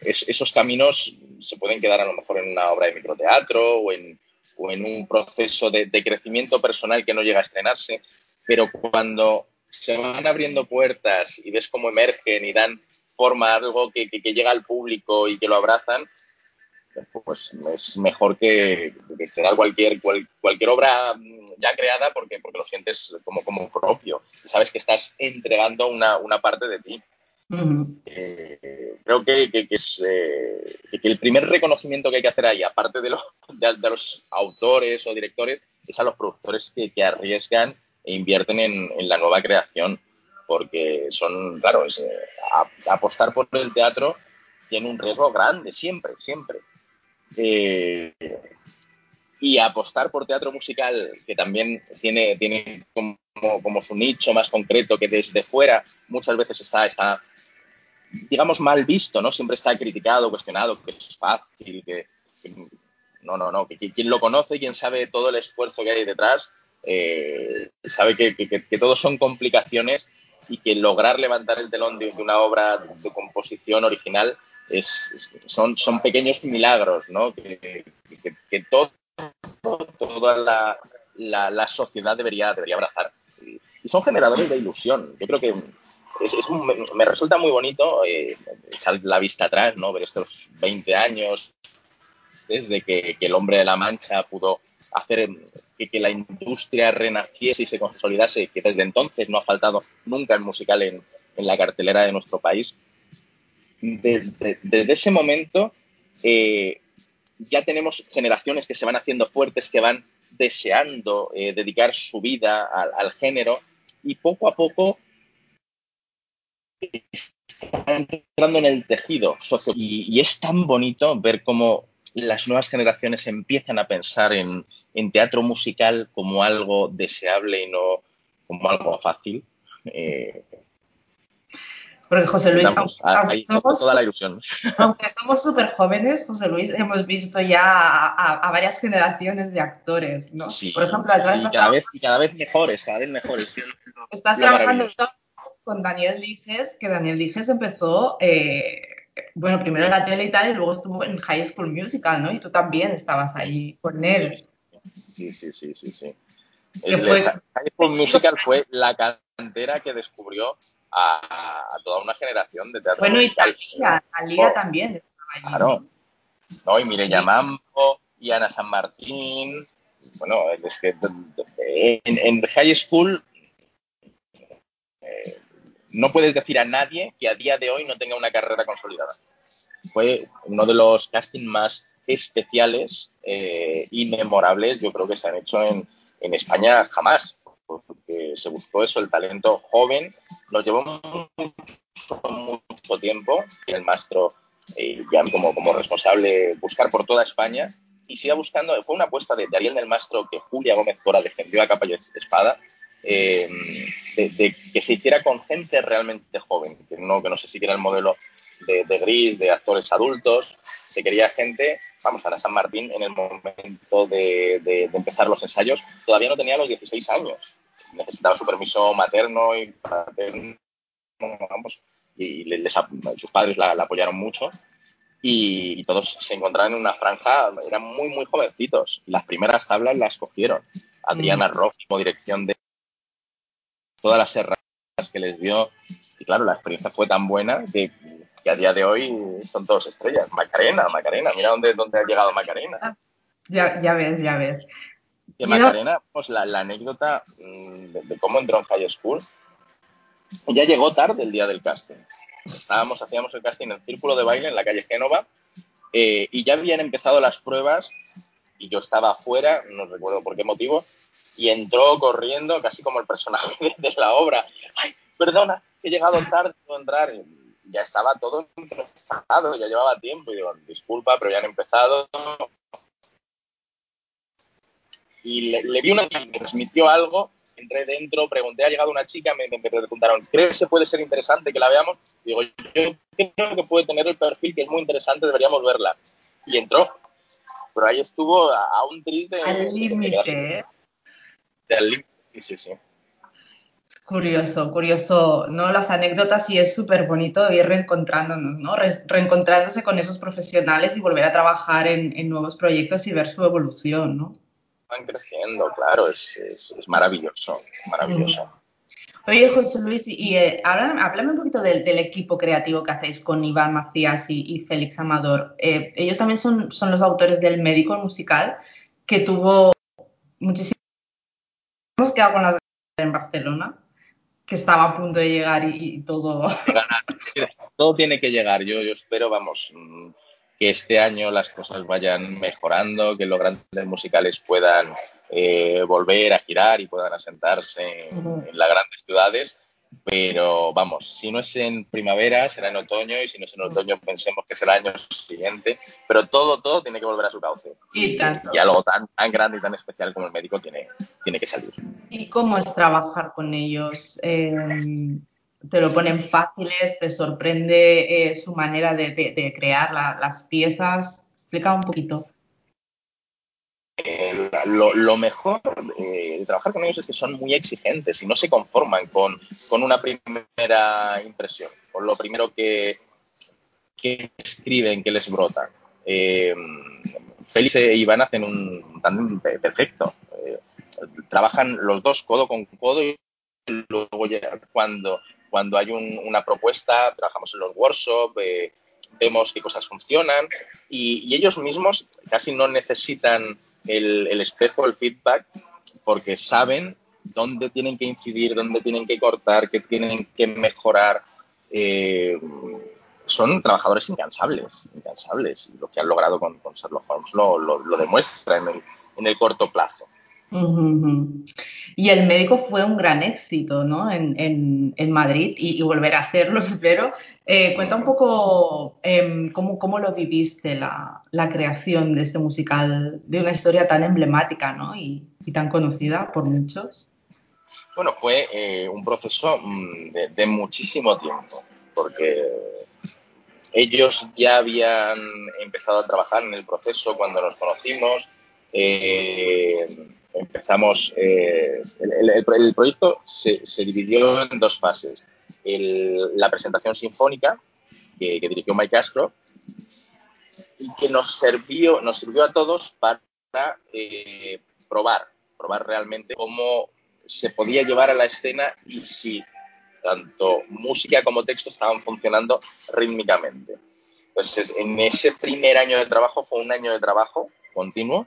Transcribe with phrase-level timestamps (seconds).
[0.00, 4.18] esos caminos se pueden quedar a lo mejor en una obra de microteatro o en,
[4.56, 8.02] o en un proceso de, crecimiento personal que no llega a estrenarse,
[8.46, 12.80] pero cuando se van abriendo puertas y ves cómo emergen y dan
[13.16, 16.08] forma a algo que, llega al público y que lo abrazan,
[17.24, 20.00] pues es mejor que, que cualquier,
[20.40, 21.14] cualquier obra
[21.58, 24.22] ya creada porque, porque lo sientes como, como propio.
[24.32, 27.02] Sabes que estás entregando una, una parte de ti.
[28.06, 33.00] Eh, creo que, es, eh, que, el primer reconocimiento que hay que hacer ahí, aparte
[33.00, 37.72] de, de, los autores o directores, es a los productores que, arriesgan
[38.02, 40.00] e invierten en, la nueva creación,
[40.46, 42.10] porque son, claro, es, eh,
[42.88, 44.14] apostar por el teatro
[44.68, 46.58] tiene un riesgo grande, siempre, siempre.
[47.38, 48.12] Y
[49.58, 53.18] apostar por teatro musical, que también tiene, tiene como,
[53.62, 57.22] como, su nicho más concreto, que desde fuera muchas veces está, está
[58.30, 59.32] digamos, mal visto, ¿no?
[59.32, 62.06] Siempre está criticado, cuestionado, que es fácil, que,
[63.22, 66.50] no, no, no, que, quien lo conoce, quien sabe todo el esfuerzo que hay detrás,
[66.84, 70.08] eh, sabe que, que, todos son complicaciones
[70.48, 74.36] y que lograr levantar el telón de, una obra de composición original
[74.68, 77.34] es, son, son pequeños milagros, ¿no?
[77.34, 77.84] Que,
[78.70, 78.92] todo,
[79.98, 80.78] toda la,
[81.50, 83.12] la, sociedad debería, debería abrazar.
[83.82, 85.06] Y son generadores de ilusión.
[85.20, 85.52] Yo creo que
[86.94, 88.36] me resulta muy bonito eh,
[88.70, 89.92] echar la vista atrás, ¿no?
[89.92, 91.52] Ver estos 20 años
[92.48, 94.60] desde que, el hombre de la Mancha pudo
[94.92, 95.28] hacer
[95.78, 100.40] que, la industria renaciese y se consolidase, que desde entonces no ha faltado nunca el
[100.40, 101.02] musical en,
[101.36, 102.76] la cartelera de nuestro país.
[103.86, 105.70] Desde, ese momento
[106.22, 106.80] eh,
[107.38, 110.06] ya tenemos generaciones que se van haciendo fuertes, que van
[110.38, 113.60] deseando eh, dedicar su vida al, género
[114.02, 114.98] y poco a poco
[116.80, 123.26] está entrando en el tejido socio y, es tan bonito ver cómo las nuevas generaciones
[123.26, 124.64] empiezan a pensar en,
[125.12, 128.02] teatro musical como algo deseable y no
[128.46, 129.44] como algo fácil.
[129.84, 130.42] Eh,
[132.14, 134.40] porque José Luis, aunque, somos, toda la ilusión.
[134.78, 140.46] aunque somos súper jóvenes, José Luis, hemos visto ya a, varias generaciones de actores, ¿no?
[140.74, 143.52] Por ejemplo, cada, vez, cada vez mejores, cada vez mejores.
[144.12, 144.86] Estás trabajando
[145.64, 148.82] con Daniel Dijes, que Daniel Dijes empezó, eh,
[149.34, 152.30] bueno, primero en la tele y tal, y luego estuvo en High School Musical, ¿no?
[152.30, 154.36] Y tú también estabas ahí con él.
[154.84, 156.16] Sí, sí, sí, sí, sí.
[156.84, 158.94] High School Musical fue la
[159.36, 160.56] cantera que descubrió
[160.90, 163.50] a, toda una generación de teatro bueno, musical.
[163.50, 165.02] y Talía, oh, también
[165.46, 165.84] Claro.
[166.66, 166.78] ¿no?
[166.78, 169.54] Y Mireya Mambo, y Ana San Martín.
[170.18, 170.94] Bueno, es que
[172.04, 173.20] en, High School
[175.00, 175.40] eh,
[175.90, 179.12] no puedes decir a nadie que a día de hoy no tenga una carrera consolidada.
[179.92, 185.36] Fue uno de los castings más especiales eh, y memorables, yo creo que se han
[185.36, 185.88] hecho en,
[186.20, 190.12] en España jamás, porque se buscó eso, el talento joven.
[190.50, 191.30] Nos llevó mucho,
[192.30, 194.30] mucho tiempo el maestro,
[194.76, 197.66] eh, ya como, como responsable, buscar por toda España
[198.06, 198.74] y siga buscando.
[198.82, 201.92] Fue una apuesta de, Ariel del Mastro que Julia Gómez Cora defendió a capa y
[201.92, 202.58] espada.
[203.06, 203.46] Eh,
[204.16, 207.80] de, que se hiciera con gente realmente joven, que no, que no se siguiera el
[207.80, 208.16] modelo
[208.66, 210.56] de, gris, de actores adultos,
[210.86, 216.30] se quería gente, vamos, Ana San Martín en el momento de, empezar los ensayos todavía
[216.30, 217.56] no tenía los 16 años,
[217.92, 220.56] necesitaba su permiso materno y paterno,
[221.18, 221.84] vamos,
[222.16, 222.44] y
[223.16, 224.48] sus padres la, apoyaron mucho
[225.20, 229.00] y, todos se encontraban en una franja, eran muy, muy jovencitos.
[229.06, 230.62] Las primeras tablas las cogieron.
[231.02, 231.52] Adriana mm.
[231.52, 232.54] Roff como dirección de
[234.04, 235.70] todas las herramientas que les dio.
[236.18, 237.90] Y claro, la experiencia fue tan buena que,
[238.46, 240.30] a día de hoy son todos estrellas.
[240.34, 242.78] Macarena, Macarena, mira dónde, dónde ha llegado Macarena.
[242.82, 242.94] Ah,
[243.48, 244.62] ya, ya ves, ya ves.
[245.38, 249.20] Que Macarena, pues la, anécdota mm, de, cómo entró en High School,
[250.48, 251.96] ya llegó tarde el día del casting.
[252.44, 255.26] Estábamos, hacíamos el casting en el círculo de baile en la calle Génova
[255.94, 257.88] eh, y ya habían empezado las pruebas
[258.58, 260.84] y yo estaba afuera, no recuerdo por qué motivo,
[261.36, 264.44] y entró corriendo, casi como el personaje de, la obra.
[264.76, 267.12] ¡Ay, perdona, he llegado tarde a entrar!
[267.74, 270.32] ya estaba todo empezado, ya llevaba tiempo.
[270.32, 272.08] Y digo, disculpa, pero ya han empezado.
[275.22, 279.34] Y le, vi una que me transmitió algo, entré dentro, pregunté, ha llegado una chica,
[279.34, 281.96] me, me preguntaron, ¿crees que puede ser interesante que la veamos?
[282.24, 282.52] Digo, yo
[283.16, 285.96] creo que puede tener el perfil que es muy interesante, deberíamos verla.
[286.46, 286.86] Y entró.
[287.74, 289.40] Pero ahí estuvo a, un triste.
[289.40, 290.64] Al límite.
[292.24, 292.72] Sí, sí, sí.
[294.04, 295.72] Curioso, curioso, ¿no?
[295.72, 298.76] Las anécdotas y es súper bonito ir reencontrándonos, ¿no?
[299.06, 304.18] reencontrándose con esos profesionales y volver a trabajar en, nuevos proyectos y ver su evolución,
[304.18, 304.36] ¿no?
[304.90, 307.56] Van creciendo, claro, es, maravilloso,
[307.90, 308.52] maravilloso.
[309.26, 313.72] Oye, José Luis, y eh, háblame, un poquito del, equipo creativo que hacéis con Iván
[313.72, 315.54] Macías y, Félix Amador.
[315.56, 318.58] Eh, ellos también son, son los autores del Médico musical,
[319.06, 319.72] que tuvo
[320.40, 320.83] muchísimo
[322.04, 322.56] hemos quedado con las
[322.98, 323.78] en Barcelona,
[324.44, 326.46] que estaba a punto de llegar y, todo.
[327.76, 328.62] Todo tiene que llegar.
[328.62, 330.10] Yo, yo espero, vamos, mm,
[330.58, 334.94] que este año las cosas vayan mejorando, que los grandes musicales puedan
[335.30, 339.58] eh, volver a girar y puedan asentarse en las grandes ciudades
[340.04, 343.62] pero vamos, si no es en primavera, será en otoño, y si no es en
[343.62, 345.78] otoño, pensemos que será el año siguiente,
[346.08, 347.74] pero todo, todo tiene que volver a su cauce.
[347.92, 350.88] Y, y algo tan, tan grande y tan especial como el médico tiene,
[351.22, 351.72] tiene que salir.
[352.10, 354.18] ¿Y cómo es trabajar con ellos?
[354.22, 355.20] Em,
[355.70, 356.98] ¿Te lo ponen fáciles?
[357.00, 361.24] ¿Te sorprende eh, su manera de, crear las piezas?
[361.32, 362.24] Explica un poquito.
[363.96, 365.60] Eh, lo, mejor
[365.98, 369.40] eh, de trabajar con ellos es que son muy exigentes y no se conforman con,
[369.70, 372.98] una primera impresión, con lo primero que,
[374.36, 375.70] escriben, que les brota.
[376.04, 376.54] Eh,
[377.46, 380.12] Félix e Iván hacen un tándem perfecto.
[380.44, 380.58] Eh,
[381.28, 383.16] trabajan los dos codo con codo y
[383.88, 388.34] luego ya cuando, cuando hay una propuesta, trabajamos en los workshops,
[389.20, 390.48] vemos qué cosas funcionan
[390.88, 395.46] y ellos mismos casi no necesitan el, espejo, el feedback,
[396.04, 401.22] porque saben dónde tienen que incidir, dónde tienen que cortar, qué tienen que mejorar.
[401.70, 402.38] Eh,
[403.26, 405.72] son trabajadores incansables, incansables.
[405.80, 408.82] Lo que han logrado con, con Sherlock Holmes lo, lo, demuestra en el,
[409.16, 410.06] en el corto plazo.
[411.96, 414.10] Y el médico fue un gran éxito ¿no?
[414.10, 417.12] en, Madrid y, volverá a serlo, espero.
[417.46, 421.20] Eh, cuenta un poco em, cómo, lo viviste, la,
[421.52, 424.94] creación de este musical, de una historia tan emblemática ¿no?
[424.94, 427.08] y, tan conocida por muchos.
[427.96, 431.62] Bueno, fue eh, un proceso mm, de, muchísimo tiempo,
[431.94, 432.48] porque
[433.72, 435.18] ellos ya habían
[435.62, 438.28] empezado a trabajar en el proceso cuando nos conocimos.
[438.72, 439.86] Eh,
[440.34, 445.24] empezamos, eh, el, proyecto se, dividió en dos fases.
[445.64, 447.60] la presentación sinfónica,
[448.18, 449.32] que, dirigió Mike Castro,
[450.78, 453.20] y que nos sirvió, nos sirvió a todos para
[453.92, 456.90] eh, probar, probar realmente cómo
[457.24, 459.42] se podía llevar a la escena y si
[460.02, 462.60] tanto música como texto estaban funcionando
[462.92, 463.78] rítmicamente.
[464.28, 468.26] Entonces, en ese primer año de trabajo fue un año de trabajo continuo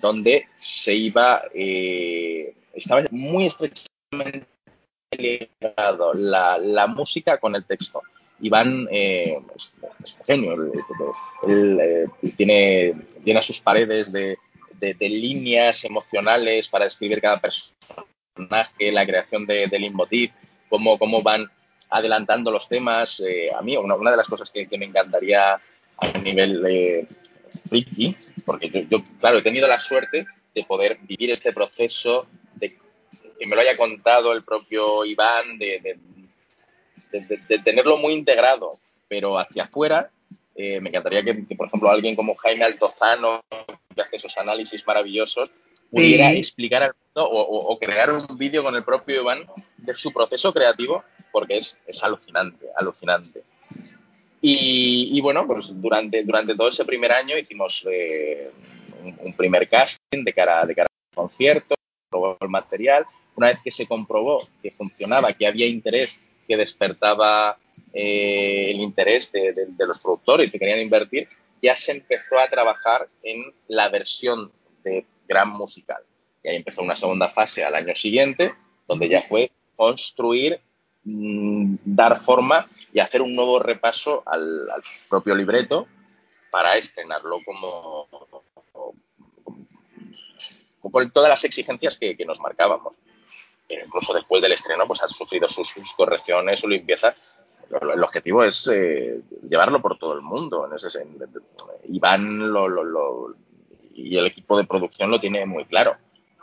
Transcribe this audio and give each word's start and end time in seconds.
donde 0.00 0.46
se 0.58 0.94
iba, 0.94 1.42
eh, 1.54 2.54
estaba 2.74 3.04
muy 3.10 3.46
estrechamente 3.46 4.46
ligado 5.16 6.12
la, 6.14 6.58
la, 6.58 6.86
música 6.86 7.38
con 7.38 7.54
el 7.54 7.64
texto. 7.64 8.02
Iván 8.40 8.86
eh, 8.90 9.38
es, 9.56 9.74
un 10.18 10.24
genio, 10.24 10.52
él, 11.46 11.78
eh, 11.80 12.06
tiene, 12.36 12.94
tiene 13.24 13.40
a 13.40 13.42
sus 13.42 13.60
paredes 13.60 14.12
de, 14.12 14.38
de, 14.78 14.94
de, 14.94 15.08
líneas 15.08 15.84
emocionales 15.84 16.68
para 16.68 16.84
describir 16.84 17.20
cada 17.20 17.40
personaje, 17.40 18.92
la 18.92 19.04
creación 19.04 19.46
de, 19.46 19.66
leitmotiv, 19.66 20.30
cómo, 20.68 20.98
cómo 20.98 21.22
van 21.22 21.50
adelantando 21.90 22.50
los 22.50 22.68
temas. 22.68 23.20
Eh, 23.20 23.50
a 23.52 23.62
mí, 23.62 23.76
una, 23.76 23.94
una, 23.94 24.10
de 24.10 24.16
las 24.16 24.28
cosas 24.28 24.50
que, 24.50 24.66
me 24.78 24.84
encantaría 24.84 25.54
a 25.54 26.18
nivel 26.22 26.64
eh, 26.66 27.06
friki, 27.68 28.16
porque 28.48 28.70
yo, 28.70 28.80
yo, 28.90 29.04
claro, 29.20 29.38
he 29.38 29.42
tenido 29.42 29.68
la 29.68 29.78
suerte 29.78 30.26
de 30.54 30.64
poder 30.64 30.98
vivir 31.02 31.30
este 31.30 31.52
proceso, 31.52 32.26
de 32.54 32.76
que 33.38 33.46
me 33.46 33.54
lo 33.54 33.60
haya 33.60 33.76
contado 33.76 34.32
el 34.32 34.42
propio 34.42 35.04
Iván, 35.04 35.58
de, 35.58 35.80
de, 37.12 37.20
de, 37.20 37.36
de 37.48 37.58
tenerlo 37.58 37.98
muy 37.98 38.14
integrado, 38.14 38.72
pero 39.06 39.38
hacia 39.38 39.64
afuera. 39.64 40.10
Eh, 40.56 40.80
me 40.80 40.88
encantaría 40.88 41.22
que, 41.22 41.46
que, 41.46 41.54
por 41.54 41.68
ejemplo, 41.68 41.90
alguien 41.90 42.16
como 42.16 42.34
Jaime 42.34 42.64
Altozano, 42.64 43.44
que 43.94 44.02
hace 44.02 44.16
esos 44.16 44.36
análisis 44.38 44.84
maravillosos, 44.84 45.52
pudiera 45.90 46.30
sí. 46.30 46.38
explicar 46.38 46.82
al 46.82 46.94
mundo 46.94 47.30
o, 47.30 47.40
o, 47.42 47.72
o 47.72 47.78
crear 47.78 48.10
un 48.10 48.26
vídeo 48.36 48.64
con 48.64 48.74
el 48.74 48.82
propio 48.82 49.20
Iván 49.20 49.46
de 49.76 49.94
su 49.94 50.12
proceso 50.12 50.52
creativo, 50.52 51.04
porque 51.30 51.58
es, 51.58 51.78
es 51.86 52.02
alucinante, 52.02 52.66
alucinante. 52.74 53.44
Y, 54.40 55.10
y, 55.12 55.20
bueno, 55.20 55.46
pues 55.46 55.80
durante, 55.80 56.22
durante 56.24 56.54
todo 56.54 56.68
ese 56.68 56.84
primer 56.84 57.12
año 57.12 57.36
hicimos 57.36 57.86
eh, 57.90 58.48
un, 59.02 59.18
un, 59.26 59.32
primer 59.34 59.68
casting 59.68 60.22
de 60.24 60.32
cara, 60.32 60.64
de 60.64 60.74
cara 60.74 60.86
al 60.86 61.16
concierto, 61.16 61.74
probó 62.08 62.36
el 62.40 62.48
material. 62.48 63.04
Una 63.34 63.48
vez 63.48 63.62
que 63.62 63.72
se 63.72 63.86
comprobó 63.86 64.40
que 64.62 64.70
funcionaba, 64.70 65.32
que 65.32 65.46
había 65.46 65.66
interés, 65.66 66.20
que 66.46 66.56
despertaba 66.56 67.58
eh, 67.92 68.70
el 68.70 68.80
interés 68.80 69.32
de, 69.32 69.52
de, 69.52 69.66
de, 69.66 69.86
los 69.86 69.98
productores 69.98 70.52
que 70.52 70.58
querían 70.58 70.80
invertir, 70.80 71.28
ya 71.60 71.74
se 71.74 71.92
empezó 71.92 72.38
a 72.38 72.48
trabajar 72.48 73.08
en 73.24 73.52
la 73.66 73.88
versión 73.88 74.52
de 74.84 75.04
gran 75.26 75.50
musical. 75.50 76.02
Y 76.44 76.48
ahí 76.48 76.56
empezó 76.56 76.82
una 76.82 76.96
segunda 76.96 77.28
fase 77.28 77.64
al 77.64 77.74
año 77.74 77.94
siguiente, 77.94 78.54
donde 78.86 79.08
ya 79.08 79.20
fue 79.20 79.50
construir 79.76 80.60
dar 81.84 82.18
forma 82.18 82.68
y 82.92 83.00
hacer 83.00 83.22
un 83.22 83.34
nuevo 83.34 83.58
repaso 83.58 84.22
al, 84.26 84.68
propio 85.08 85.34
libreto 85.34 85.86
para 86.50 86.76
estrenarlo 86.76 87.38
como, 87.44 88.08
con 90.90 91.10
todas 91.10 91.30
las 91.30 91.44
exigencias 91.44 91.98
que, 91.98 92.16
nos 92.26 92.40
marcábamos. 92.40 92.96
Pero 93.68 93.84
incluso 93.84 94.14
después 94.14 94.40
del 94.40 94.52
estreno, 94.52 94.86
pues 94.86 95.02
ha 95.02 95.08
sufrido 95.08 95.48
sus, 95.48 95.74
correcciones, 95.96 96.60
su 96.60 96.68
limpieza. 96.68 97.14
El 97.70 98.02
objetivo 98.02 98.42
es 98.42 98.66
eh, 98.72 99.20
llevarlo 99.48 99.82
por 99.82 99.98
todo 99.98 100.14
el 100.14 100.22
mundo. 100.22 100.66
En 100.66 100.74
ese, 100.74 101.06
Iván 101.88 102.50
lo, 102.50 102.66
lo, 102.66 102.82
lo, 102.82 103.34
y 103.92 104.16
el 104.16 104.26
equipo 104.26 104.56
de 104.56 104.64
producción 104.64 105.10
lo 105.10 105.20
tiene 105.20 105.44
muy 105.44 105.66
claro, 105.66 105.98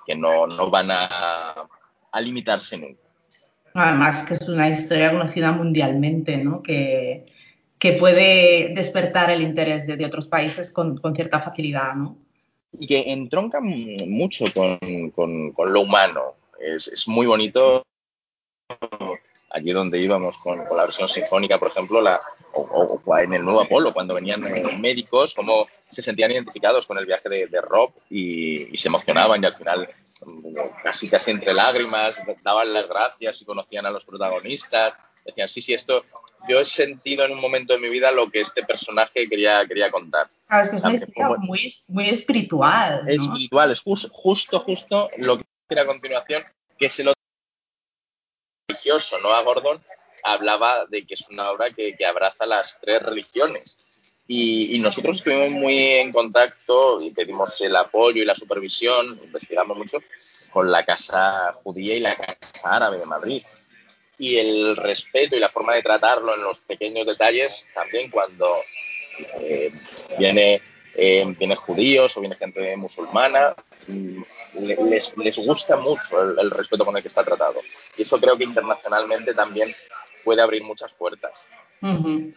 que 0.05 0.13
no, 0.13 0.45
no 0.45 0.69
van 0.69 0.89
a 0.91 1.67
limitarse 2.21 2.77
nunca. 2.77 3.04
Además 3.75 4.23
que 4.23 4.35
es 4.35 4.47
una 4.47 4.69
historia 4.69 5.11
conocida 5.11 5.51
mundialmente, 5.51 6.37
¿no? 6.37 6.63
Que, 6.63 7.25
que 7.77 7.91
puede 7.91 8.73
despertar 8.73 9.29
el 9.31 9.41
interés 9.41 9.85
de, 9.85 9.97
de 9.97 10.05
otros 10.05 10.27
países 10.27 10.71
con, 10.71 10.97
con, 10.97 11.13
cierta 11.13 11.41
facilidad, 11.41 11.93
¿no? 11.93 12.17
Y 12.79 12.87
que 12.87 13.11
entronca 13.11 13.59
mucho 13.59 14.45
con, 14.53 14.79
con, 15.11 15.51
con 15.51 15.73
lo 15.73 15.81
humano. 15.81 16.35
Es, 16.57 16.87
es, 16.87 17.05
muy 17.09 17.25
bonito 17.25 17.83
allí 19.49 19.71
donde 19.71 19.99
íbamos 19.99 20.37
con, 20.37 20.59
la 20.59 20.83
versión 20.83 21.09
sinfónica, 21.09 21.59
por 21.59 21.67
ejemplo, 21.67 21.99
la, 22.01 22.17
o, 22.53 22.61
o, 23.05 23.17
en 23.17 23.33
el 23.33 23.43
nuevo 23.43 23.61
Apolo, 23.61 23.91
cuando 23.91 24.13
venían 24.13 24.41
médicos, 24.79 25.33
cómo 25.33 25.67
se 25.89 26.01
sentían 26.01 26.31
identificados 26.31 26.87
con 26.87 26.97
el 26.97 27.05
viaje 27.05 27.27
de, 27.27 27.47
de 27.47 27.59
Rob 27.59 27.91
y, 28.09 28.73
y, 28.73 28.77
se 28.77 28.87
emocionaban 28.87 29.43
y 29.43 29.45
al 29.45 29.53
final 29.53 29.89
casi 30.83 31.09
casi 31.09 31.31
entre 31.31 31.53
lágrimas, 31.53 32.21
daban 32.43 32.73
las 32.73 32.87
gracias 32.87 33.41
y 33.41 33.45
conocían 33.45 33.85
a 33.85 33.91
los 33.91 34.05
protagonistas, 34.05 34.93
decían, 35.25 35.47
sí, 35.47 35.61
sí, 35.61 35.73
esto, 35.73 36.05
yo 36.47 36.59
he 36.59 36.65
sentido 36.65 37.25
en 37.25 37.31
un 37.31 37.41
momento 37.41 37.73
de 37.73 37.79
mi 37.79 37.89
vida 37.89 38.11
lo 38.11 38.29
que 38.29 38.41
este 38.41 38.63
personaje 38.63 39.25
quería, 39.27 39.65
quería 39.67 39.91
contar. 39.91 40.27
Claro, 40.47 40.63
es 40.63 40.69
que 40.69 40.75
es 40.75 40.83
una 40.83 40.93
historia 40.93 41.29
muy, 41.39 41.73
muy 41.87 42.09
espiritual. 42.09 43.05
¿no? 43.05 43.11
Espiritual, 43.11 43.71
es 43.71 43.81
just, 43.81 44.09
justo, 44.11 44.59
justo 44.59 45.09
lo 45.17 45.37
que 45.37 45.45
era 45.69 45.81
a 45.81 45.87
continuación, 45.87 46.43
que 46.77 46.85
es 46.85 46.99
el 46.99 47.09
otro 47.09 47.21
religioso, 48.69 49.17
Noah 49.19 49.41
Gordon, 49.41 49.83
hablaba 50.23 50.85
de 50.85 51.05
que 51.05 51.15
es 51.15 51.27
una 51.29 51.51
obra 51.51 51.71
que, 51.71 51.95
que 51.95 52.05
abraza 52.05 52.45
las 52.45 52.79
tres 52.79 53.01
religiones. 53.01 53.77
Y, 54.27 54.75
y, 54.75 54.79
nosotros 54.79 55.17
estuvimos 55.17 55.51
muy 55.51 55.77
en 55.77 56.11
contacto 56.11 56.99
y 56.99 57.11
pedimos 57.11 57.61
el 57.61 57.75
apoyo 57.75 58.23
y 58.23 58.25
la 58.25 58.33
supervisión, 58.33 59.19
investigamos 59.23 59.77
mucho 59.77 59.99
con 60.51 60.71
la 60.71 60.83
Casa 60.83 61.53
Judía 61.63 61.95
y 61.95 61.99
la 61.99 62.15
Casa 62.15 62.75
Árabe 62.75 62.97
de 62.97 63.05
Madrid. 63.05 63.43
Y 64.17 64.37
el 64.37 64.75
respeto 64.77 65.35
y 65.35 65.39
la 65.39 65.49
forma 65.49 65.75
de 65.75 65.83
tratarlo 65.83 66.33
en 66.33 66.41
los 66.41 66.61
pequeños 66.61 67.05
detalles, 67.05 67.65
también 67.75 68.09
cuando 68.09 68.47
eh, 69.41 69.71
viene, 70.17 70.61
eh, 70.95 71.25
viene 71.37 71.55
judíos 71.55 72.17
o 72.17 72.21
viene 72.21 72.35
gente 72.35 72.75
musulmana, 72.77 73.53
les, 73.87 75.15
les 75.17 75.37
gusta 75.45 75.75
mucho 75.75 76.21
el, 76.21 76.39
el 76.39 76.49
respeto 76.49 76.83
con 76.83 76.95
el 76.95 77.01
que 77.03 77.09
está 77.09 77.23
tratado. 77.23 77.59
Y 77.97 78.01
eso 78.01 78.19
creo 78.19 78.37
que 78.37 78.45
internacionalmente 78.45 79.35
también 79.35 79.71
puede 80.23 80.41
abrir 80.41 80.63
muchas 80.63 80.93
puertas. 80.93 81.47
Uh 81.81 81.87
-huh. 81.87 82.33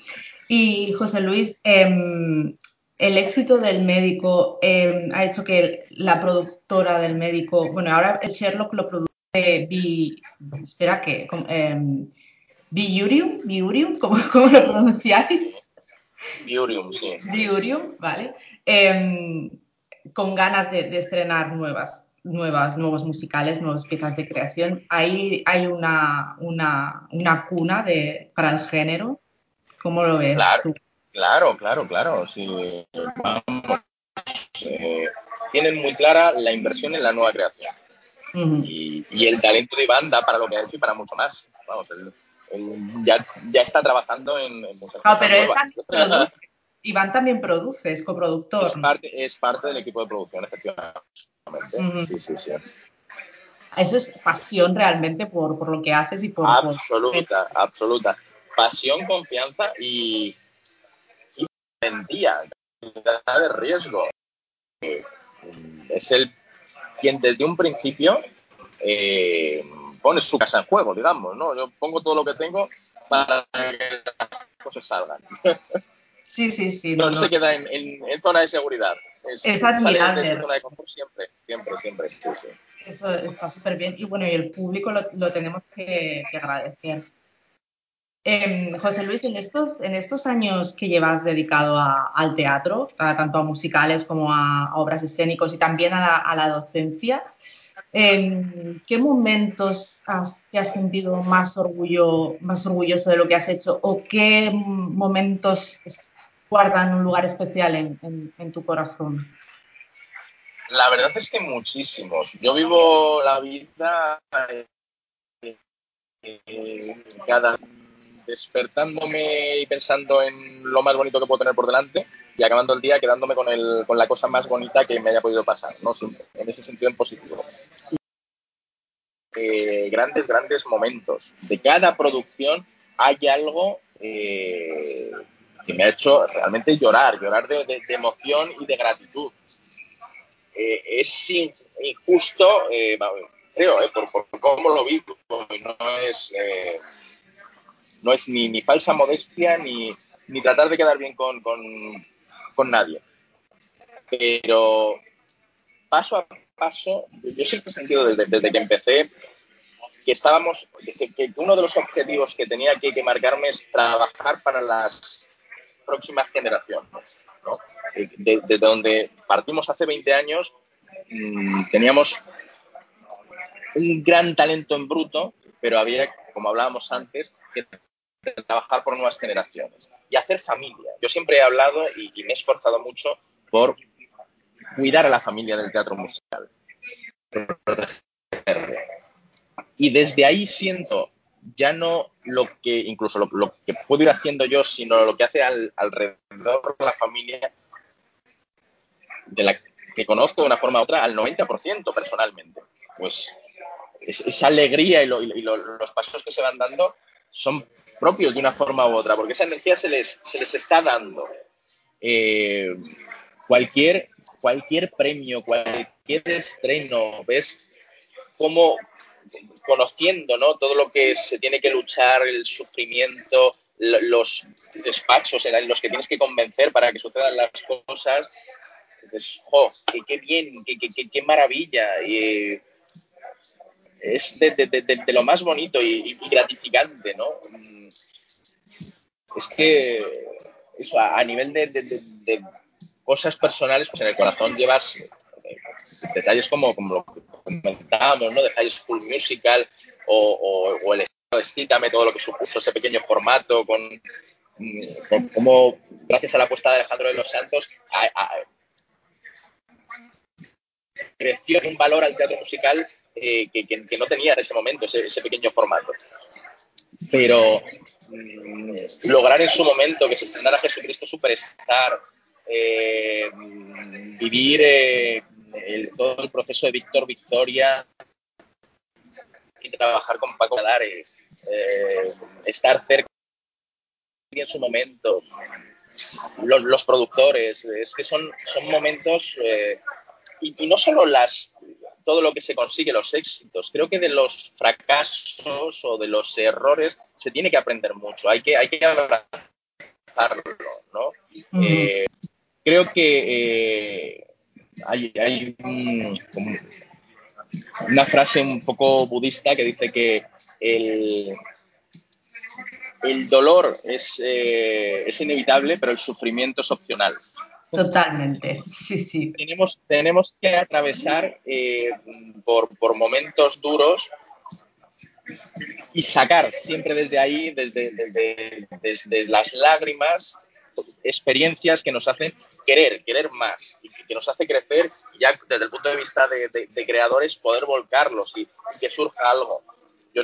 Y 0.49 0.93
José 0.93 1.21
Luis, 1.21 1.61
eh, 1.65 2.55
el 2.99 3.17
éxito 3.17 3.59
del 3.59 3.85
médico 3.85 4.59
eh, 4.63 5.09
ha 5.13 5.25
hecho 5.25 5.45
que 5.45 5.85
la 5.91 6.21
productora 6.21 6.99
del 6.99 7.17
médico, 7.17 7.71
bueno, 7.73 7.95
ahora 7.95 8.19
el 8.23 8.31
Sherlock 8.31 8.75
lo 8.75 8.89
produce 8.89 9.09
Bi, 9.69 10.21
espera 10.63 11.01
que, 11.01 11.29
eh, 11.49 11.77
Biurium, 12.71 13.39
Biurium, 13.45 13.97
¿cómo, 13.99 14.17
¿cómo, 14.33 14.47
lo 14.47 14.65
pronunciáis? 14.65 15.71
Biurium, 16.45 16.93
sí. 16.93 17.15
Biurium, 17.33 17.97
vale. 17.99 18.35
Em, 18.67 19.51
con 20.13 20.35
ganas 20.35 20.71
de, 20.71 20.85
de 20.85 20.99
estrenar 20.99 21.55
nuevas 21.55 22.05
nuevas, 22.25 22.77
nuevos 22.77 23.05
musicales, 23.05 23.61
nuevas 23.61 23.87
piezas 23.87 24.17
de 24.17 24.29
creación. 24.29 24.83
Ahí 24.89 25.43
hay 25.47 25.67
una, 25.67 26.37
una, 26.41 27.09
una 27.13 27.47
cuna 27.47 27.83
de, 27.83 28.33
para 28.35 28.51
el 28.51 28.61
género. 28.61 29.21
¿Cómo 29.83 30.05
lo 30.05 30.19
ves 30.19 30.37
claro, 30.37 30.63
tú? 30.63 30.75
Claro, 31.13 31.57
claro, 31.57 31.87
claro. 31.87 32.27
Sí, 32.27 32.47
vamos, 33.23 33.81
eh, 34.65 35.07
tienen 35.53 35.81
muy 35.81 35.95
clara 35.95 36.33
la 36.33 36.53
inversión 36.53 36.95
en 36.95 37.03
la 37.03 37.13
nueva 37.13 37.33
creación. 37.33 37.75
Uh 38.35 38.39
-huh. 38.39 38.65
y, 38.67 39.07
y, 39.11 39.27
el 39.27 39.41
talento 39.41 39.75
de 39.77 39.85
Iván 39.85 40.11
da 40.11 40.21
para 40.21 40.39
lo 40.39 40.47
que 40.49 40.57
ha 40.57 40.61
hecho 40.61 40.77
y 40.77 40.79
para 40.79 40.95
mucho 40.95 41.15
más. 41.15 41.49
Vamos, 41.67 41.91
él, 41.93 42.13
él 42.51 42.73
ya, 43.05 43.27
ya, 43.51 43.63
está 43.63 43.83
trabajando 43.83 44.39
en, 44.39 44.53
en 44.53 44.79
muchas 44.79 45.01
ah, 45.05 45.17
pero 45.19 45.35
él 45.35 45.49
también 45.49 45.87
produce. 45.87 46.33
Iván 46.83 47.13
también 47.13 47.41
produce, 47.41 47.93
es 47.93 48.05
coproductor. 48.05 48.67
Es 48.67 48.73
parte, 48.73 49.25
es 49.25 49.37
parte 49.39 49.69
del 49.69 49.79
equipo 49.79 50.03
de 50.03 50.09
producción, 50.09 50.45
efectivamente. 50.45 51.01
Uh 51.47 51.83
-huh. 51.83 52.05
Sí, 52.05 52.21
sí, 52.21 52.37
sí. 52.37 52.53
Eso 53.77 53.97
es 53.97 54.19
pasión 54.23 54.75
realmente 54.75 55.27
por, 55.27 55.59
por 55.59 55.69
lo 55.69 55.81
que 55.83 55.93
haces 55.93 56.23
y 56.25 56.31
por... 56.31 56.47
Absoluta, 56.49 57.45
por... 57.45 57.63
absoluta. 57.63 58.17
Pasión, 58.59 59.07
confianza 59.07 59.73
y, 59.79 60.35
y 61.37 61.47
valentía, 61.81 62.35
de 62.81 63.49
riesgo. 63.51 64.09
Es 64.81 66.11
el 66.11 66.35
quien 67.01 67.21
desde 67.21 67.45
un 67.45 67.57
principio 67.57 68.19
eh, 68.81 69.65
pone 70.03 70.21
su 70.21 70.37
casa 70.39 70.59
en 70.59 70.65
juego, 70.67 70.93
digamos, 70.93 71.37
¿no? 71.37 71.55
Yo 71.55 71.71
pongo 71.79 72.03
todo 72.03 72.17
lo 72.17 72.25
que 72.25 72.35
tengo 72.35 72.69
para 73.09 73.47
que 73.53 73.79
las 74.19 74.29
cosas 74.61 74.85
salgan. 74.85 75.23
Sí, 76.25 76.51
sí, 76.51 76.71
sí. 76.71 76.95
No, 76.95 77.07
no, 77.07 77.13
no 77.13 77.17
se 77.17 77.31
queda 77.31 77.55
en, 77.55 77.67
en, 77.69 78.07
en, 78.07 78.21
zona 78.21 78.41
de 78.41 78.49
seguridad. 78.49 78.95
Es, 79.25 79.47
es 79.47 79.65
admirable. 79.65 80.21
De 80.21 80.39
zona 80.39 80.55
de 80.55 80.61
confort 80.61 80.87
siempre, 80.87 81.31
siempre, 81.47 81.79
siempre, 81.79 82.11
sí, 82.11 82.29
sí. 82.35 82.49
Eso 82.85 83.15
está 83.15 83.49
súper 83.49 83.79
bien. 83.79 83.95
Y 83.97 84.05
bueno, 84.05 84.27
y 84.27 84.33
el 84.33 84.51
público 84.51 84.91
lo, 84.91 85.09
lo 85.15 85.33
tenemos 85.33 85.63
que, 85.75 86.23
que 86.31 86.37
agradecer. 86.37 87.03
Eh, 88.31 88.77
José 88.79 89.05
Luis, 89.05 89.25
en 89.25 89.39
estos, 89.39 89.81
en 89.81 89.95
años 90.27 90.75
que 90.75 90.87
llevas 90.87 91.25
dedicado 91.25 91.79
al 91.79 92.35
teatro, 92.35 92.89
tanto 92.95 93.39
a 93.39 93.43
musicales 93.43 94.05
como 94.05 94.31
a, 94.31 94.75
obras 94.75 95.03
escénicos 95.03 95.55
y 95.55 95.57
también 95.57 95.95
a 95.95 96.35
la, 96.37 96.49
docencia, 96.51 97.25
¿En 97.91 98.83
qué 98.87 98.99
momentos 98.99 100.03
te 100.51 100.59
has 100.59 100.73
sentido 100.75 101.17
más, 101.23 101.57
orgullo, 101.57 102.37
más 102.41 102.67
orgulloso 102.67 103.09
de 103.09 103.17
lo 103.17 103.27
que 103.27 103.35
has 103.35 103.49
hecho 103.49 103.79
o 103.81 104.05
qué 104.05 104.51
momentos 104.53 105.81
guardan 106.51 106.97
un 106.97 107.05
lugar 107.05 107.25
especial 107.25 107.77
en, 107.77 108.53
tu 108.53 108.63
corazón? 108.63 109.27
La 110.69 110.91
verdad 110.91 111.13
es 111.15 111.31
que 111.31 111.41
muchísimos. 111.41 112.35
Yo 112.43 112.53
vivo 112.53 113.23
la 113.25 113.41
vida 113.41 114.21
eh, 114.51 115.57
cada 117.27 117.57
despertándome 118.29 119.59
y 119.59 119.67
pensando 119.67 120.23
en 120.23 120.63
lo 120.63 120.83
más 120.83 120.95
bonito 120.95 121.19
que 121.19 121.27
puedo 121.27 121.39
tener 121.39 121.55
por 121.55 121.67
delante 121.67 122.07
y 122.37 122.43
acabando 122.45 122.75
el 122.75 122.81
día 122.83 123.01
quedándome 123.01 123.35
con, 123.35 123.49
el, 123.49 123.85
con 123.87 123.97
la 123.97 124.07
cosa 124.07 124.29
más 124.29 124.47
bonita 124.47 124.85
que 124.85 125.01
me 125.01 125.11
haya 125.11 125.23
podido 125.23 125.43
pasar, 125.45 125.75
¿no? 125.83 125.93
en 126.35 126.49
ese 126.49 126.63
sentido 126.63 126.91
en 126.91 126.97
positivo. 126.97 127.43
Eh, 129.35 129.89
grandes, 129.91 130.27
grandes 130.27 130.67
momentos. 130.67 131.33
De 131.41 131.59
cada 131.59 131.97
producción 131.97 132.67
hay 132.99 133.17
algo 133.29 133.81
eh, 133.99 135.11
que 135.67 135.73
me 135.73 135.85
ha 135.85 135.89
hecho 135.89 136.27
realmente 136.27 136.77
llorar, 136.77 137.19
llorar 137.19 137.49
de, 137.49 137.65
emoción 137.89 138.51
y 138.61 138.67
de 138.67 138.77
gratitud. 138.77 139.33
Eh, 140.55 141.01
es 141.01 141.31
injusto, 141.31 142.47
creo, 143.55 143.77
por, 143.95 144.11
por, 144.11 144.41
cómo 144.41 144.69
lo 144.71 144.85
vivo, 144.85 145.17
no 145.29 145.99
es 146.03 146.33
no 148.03 148.13
es 148.13 148.29
ni, 148.29 148.49
ni 148.49 148.63
falsa 148.63 148.93
modestia 148.93 149.59
ni, 149.59 149.95
ni, 150.29 150.41
tratar 150.43 150.69
de 150.69 150.77
quedar 150.77 150.99
bien 150.99 151.15
con, 151.15 151.41
con, 151.41 152.71
nadie. 152.71 153.01
Pero 154.11 154.95
paso 155.89 156.17
a 156.17 156.27
paso, 156.57 157.07
yo 157.23 157.45
siempre 157.45 157.71
he 157.71 157.75
sentido 157.75 158.07
desde, 158.07 158.27
desde 158.27 158.51
que 158.51 158.59
empecé 158.59 159.11
que 160.05 160.13
estábamos, 160.13 160.67
que, 161.17 161.33
uno 161.37 161.55
de 161.55 161.63
los 161.63 161.77
objetivos 161.77 162.35
que 162.35 162.47
tenía 162.47 162.75
que, 162.77 162.95
que, 162.95 163.03
marcarme 163.03 163.49
es 163.49 163.71
trabajar 163.71 164.43
para 164.43 164.63
las 164.63 165.27
próximas 165.85 166.29
generaciones. 166.31 166.89
¿no? 167.45 167.59
Desde 168.17 168.57
donde 168.57 169.11
partimos 169.27 169.69
hace 169.69 169.85
20 169.85 170.15
años, 170.15 170.55
mmm, 171.11 171.65
teníamos 171.71 172.21
un 173.75 174.03
gran 174.03 174.35
talento 174.35 174.77
en 174.77 174.89
bruto, 174.89 175.35
pero 175.61 175.79
había, 175.79 176.09
como 176.33 176.49
hablábamos 176.49 176.91
antes, 176.91 177.35
que 177.53 177.67
trabajar 178.47 178.85
por 178.85 178.97
nuevas 178.97 179.19
generaciones 179.19 179.91
y 180.09 180.17
hacer 180.17 180.39
familia. 180.39 180.93
Yo 181.01 181.09
siempre 181.09 181.39
he 181.39 181.43
hablado 181.43 181.85
y, 181.97 182.23
me 182.23 182.31
he 182.31 182.33
esforzado 182.33 182.81
mucho 182.81 183.11
por 183.51 183.77
cuidar 184.77 185.07
a 185.07 185.09
la 185.09 185.21
familia 185.21 185.57
del 185.57 185.73
teatro 185.73 185.97
musical. 185.97 186.51
Y 189.77 189.91
desde 189.91 190.25
ahí 190.25 190.47
siento 190.47 191.11
ya 191.57 191.73
no 191.73 192.11
lo 192.25 192.49
que 192.63 192.79
incluso 192.79 193.19
lo, 193.19 193.51
que 193.65 193.75
puedo 193.87 194.03
ir 194.03 194.11
haciendo 194.11 194.45
yo, 194.45 194.65
sino 194.65 195.05
lo 195.05 195.17
que 195.17 195.25
hace 195.25 195.43
alrededor 195.43 196.77
de 196.79 196.85
la 196.85 196.93
familia 196.93 197.51
de 199.27 199.43
la 199.43 199.55
que 199.95 200.07
conozco 200.07 200.43
de 200.43 200.47
una 200.47 200.57
forma 200.57 200.81
u 200.81 200.83
otra 200.83 201.05
al 201.05 201.17
90% 201.17 201.95
personalmente. 201.95 202.61
Pues 202.97 203.35
esa 204.01 204.47
alegría 204.47 205.03
y, 205.03 205.07
los 205.07 205.93
pasos 205.93 206.23
que 206.23 206.31
se 206.31 206.43
van 206.43 206.59
dando 206.59 206.97
son 207.31 207.69
propios 208.01 208.35
de 208.35 208.41
una 208.41 208.53
forma 208.53 208.87
u 208.87 208.97
otra, 208.97 209.17
porque 209.17 209.33
esa 209.33 209.45
energía 209.45 209.77
se 209.77 209.89
les, 209.89 210.21
se 210.23 210.39
les 210.39 210.55
está 210.55 210.83
dando. 210.83 211.29
Eh, 212.01 212.75
cualquier, 213.47 214.09
cualquier 214.41 214.91
premio, 214.91 215.43
cualquier 215.43 216.23
estreno, 216.29 217.25
ves 217.25 217.59
cómo 218.37 218.77
conociendo 219.67 220.39
¿no? 220.39 220.57
todo 220.57 220.75
lo 220.75 220.91
que 220.91 221.15
se 221.15 221.39
tiene 221.39 221.61
que 221.61 221.71
luchar, 221.71 222.27
el 222.27 222.45
sufrimiento, 222.45 223.53
los 223.79 224.47
despachos 224.85 225.45
en 225.47 225.69
los 225.69 225.81
que 225.81 225.89
tienes 225.89 226.09
que 226.09 226.19
convencer 226.19 226.73
para 226.73 226.93
que 226.93 226.99
sucedan 226.99 227.37
las 227.37 227.51
cosas, 227.87 228.31
dices, 229.03 229.43
¡oh, 229.51 229.71
qué, 230.07 230.19
bien, 230.19 230.65
qué, 230.65 230.79
qué, 230.79 231.09
qué 231.09 231.23
maravilla! 231.23 232.03
Y, 232.05 232.61
es 234.01 234.39
de, 234.39 234.51
de, 234.51 234.67
de, 234.67 235.13
lo 235.13 235.23
más 235.23 235.43
bonito 235.43 235.81
y, 235.83 236.19
gratificante, 236.31 237.15
¿no? 237.15 237.27
Es 239.37 239.49
que 239.49 240.05
eso, 240.79 240.99
a, 240.99 241.23
nivel 241.25 241.53
de, 241.53 242.43
cosas 243.05 243.37
personales, 243.37 243.89
pues 243.91 244.03
en 244.03 244.09
el 244.09 244.17
corazón 244.17 244.57
llevas 244.57 244.97
eh, 244.97 245.57
detalles 246.15 246.49
como, 246.49 246.75
como 246.75 246.95
lo 246.95 247.05
que 247.05 247.21
comentábamos, 247.45 248.35
¿no? 248.35 248.43
De 248.43 248.51
High 248.51 248.71
School 248.71 249.03
Musical 249.09 249.69
o, 250.07 250.79
o, 250.85 250.95
el 250.95 251.07
estilo 251.33 251.79
de 251.79 251.91
todo 251.91 252.07
lo 252.07 252.13
que 252.13 252.21
supuso 252.21 252.59
ese 252.59 252.73
pequeño 252.73 253.01
formato 253.01 253.65
con, 253.65 253.81
con 255.09 255.29
cómo, 255.29 255.79
gracias 256.09 256.35
a 256.35 256.39
la 256.39 256.45
apuesta 256.45 256.71
de 256.71 256.77
Alejandro 256.77 257.09
de 257.09 257.15
los 257.15 257.31
Santos, 257.31 257.69
creció 261.19 261.61
un 261.65 261.77
valor 261.77 262.05
al 262.05 262.17
teatro 262.17 262.37
musical 262.39 262.87
eh, 263.21 263.51
que, 263.51 263.99
no 263.99 264.07
tenía 264.07 264.35
en 264.35 264.41
ese 264.41 264.55
momento, 264.55 264.87
ese, 264.87 265.23
pequeño 265.23 265.51
formato. 265.51 265.93
Pero 267.11 267.63
mm, 268.11 268.75
lograr 269.05 269.41
en 269.41 269.49
su 269.49 269.65
momento 269.65 270.09
que 270.09 270.17
se 270.17 270.25
estrenara 270.25 270.59
Jesucristo 270.59 271.07
Superstar, 271.07 272.01
eh, 272.47 273.31
vivir 274.19 274.61
eh, 274.63 275.23
todo 275.97 276.23
el 276.23 276.31
proceso 276.31 276.67
de 276.67 276.73
Víctor 276.73 277.07
Victoria 277.07 277.87
y 279.61 279.71
trabajar 279.71 280.19
con 280.19 280.37
Paco 280.37 280.57
Cadares, 280.57 281.13
estar 282.45 282.85
cerca 282.85 283.09
en 284.31 284.47
su 284.47 284.61
momento, 284.61 285.23
los, 286.43 286.85
productores, 286.85 287.65
es 287.65 287.95
que 287.95 288.05
son, 288.05 288.31
son 288.45 288.67
momentos, 288.71 289.37
y, 290.41 290.67
no 290.67 290.77
solo 290.77 291.07
las, 291.07 291.53
todo 292.05 292.21
lo 292.21 292.33
que 292.33 292.41
se 292.41 292.55
consigue, 292.55 292.93
los 292.93 293.13
éxitos. 293.15 293.71
Creo 293.73 293.89
que 293.89 293.99
de 293.99 294.09
los 294.09 294.55
fracasos 294.57 295.85
o 295.85 295.99
de 295.99 296.09
los 296.09 296.37
errores 296.39 296.99
se 297.17 297.31
tiene 297.31 297.51
que 297.51 297.57
aprender 297.57 297.95
mucho. 297.95 298.29
Hay 298.29 298.41
que, 298.41 298.57
hay 298.57 298.69
que 298.69 298.85
abrazarlo, 298.85 300.43
¿no? 300.93 301.13
Eh, 301.63 302.07
creo 302.65 302.91
que 302.93 304.17
eh, 304.17 304.27
hay, 304.87 305.57
una 307.89 308.05
frase 308.05 308.41
un 308.41 308.61
poco 308.61 309.07
budista 309.07 309.57
que 309.57 309.65
dice 309.65 309.91
que 309.91 310.23
el, 310.61 311.37
el 313.03 313.29
dolor 313.29 313.77
es, 313.85 314.21
eh, 314.25 315.09
es 315.09 315.21
inevitable, 315.21 315.79
pero 315.79 315.93
el 315.93 315.99
sufrimiento 315.99 316.63
es 316.63 316.71
opcional. 316.71 317.17
Totalmente, 317.71 318.61
sí, 318.65 319.05
sí. 319.05 319.33
Tenemos, 319.37 319.79
tenemos 319.87 320.35
que 320.41 320.57
atravesar 320.57 321.41
eh, 321.45 321.91
por, 322.45 322.69
por, 322.79 322.97
momentos 322.97 323.61
duros 323.61 324.11
y 325.93 326.03
sacar 326.03 326.51
siempre 326.53 326.95
desde 326.95 327.19
ahí, 327.19 327.51
desde, 327.51 327.91
desde, 327.91 328.69
desde, 328.81 329.25
las 329.29 329.53
lágrimas, 329.53 330.35
experiencias 331.03 331.83
que 331.83 331.93
nos 331.93 332.09
hacen 332.09 332.33
querer, 332.67 333.05
querer 333.05 333.31
más, 333.33 333.79
y 333.83 333.91
que 334.07 334.15
nos 334.15 334.29
hace 334.29 334.47
crecer 334.47 334.91
ya 335.21 335.39
desde 335.49 335.65
el 335.65 335.71
punto 335.71 335.91
de 335.91 335.97
vista 335.97 336.27
de, 336.29 336.49
de 336.49 336.87
creadores, 336.87 337.37
poder 337.37 337.67
volcarlos 337.67 338.37
y, 338.37 338.49
que 338.81 338.89
surja 338.89 339.31
algo. 339.31 339.63
Yo, 340.15 340.23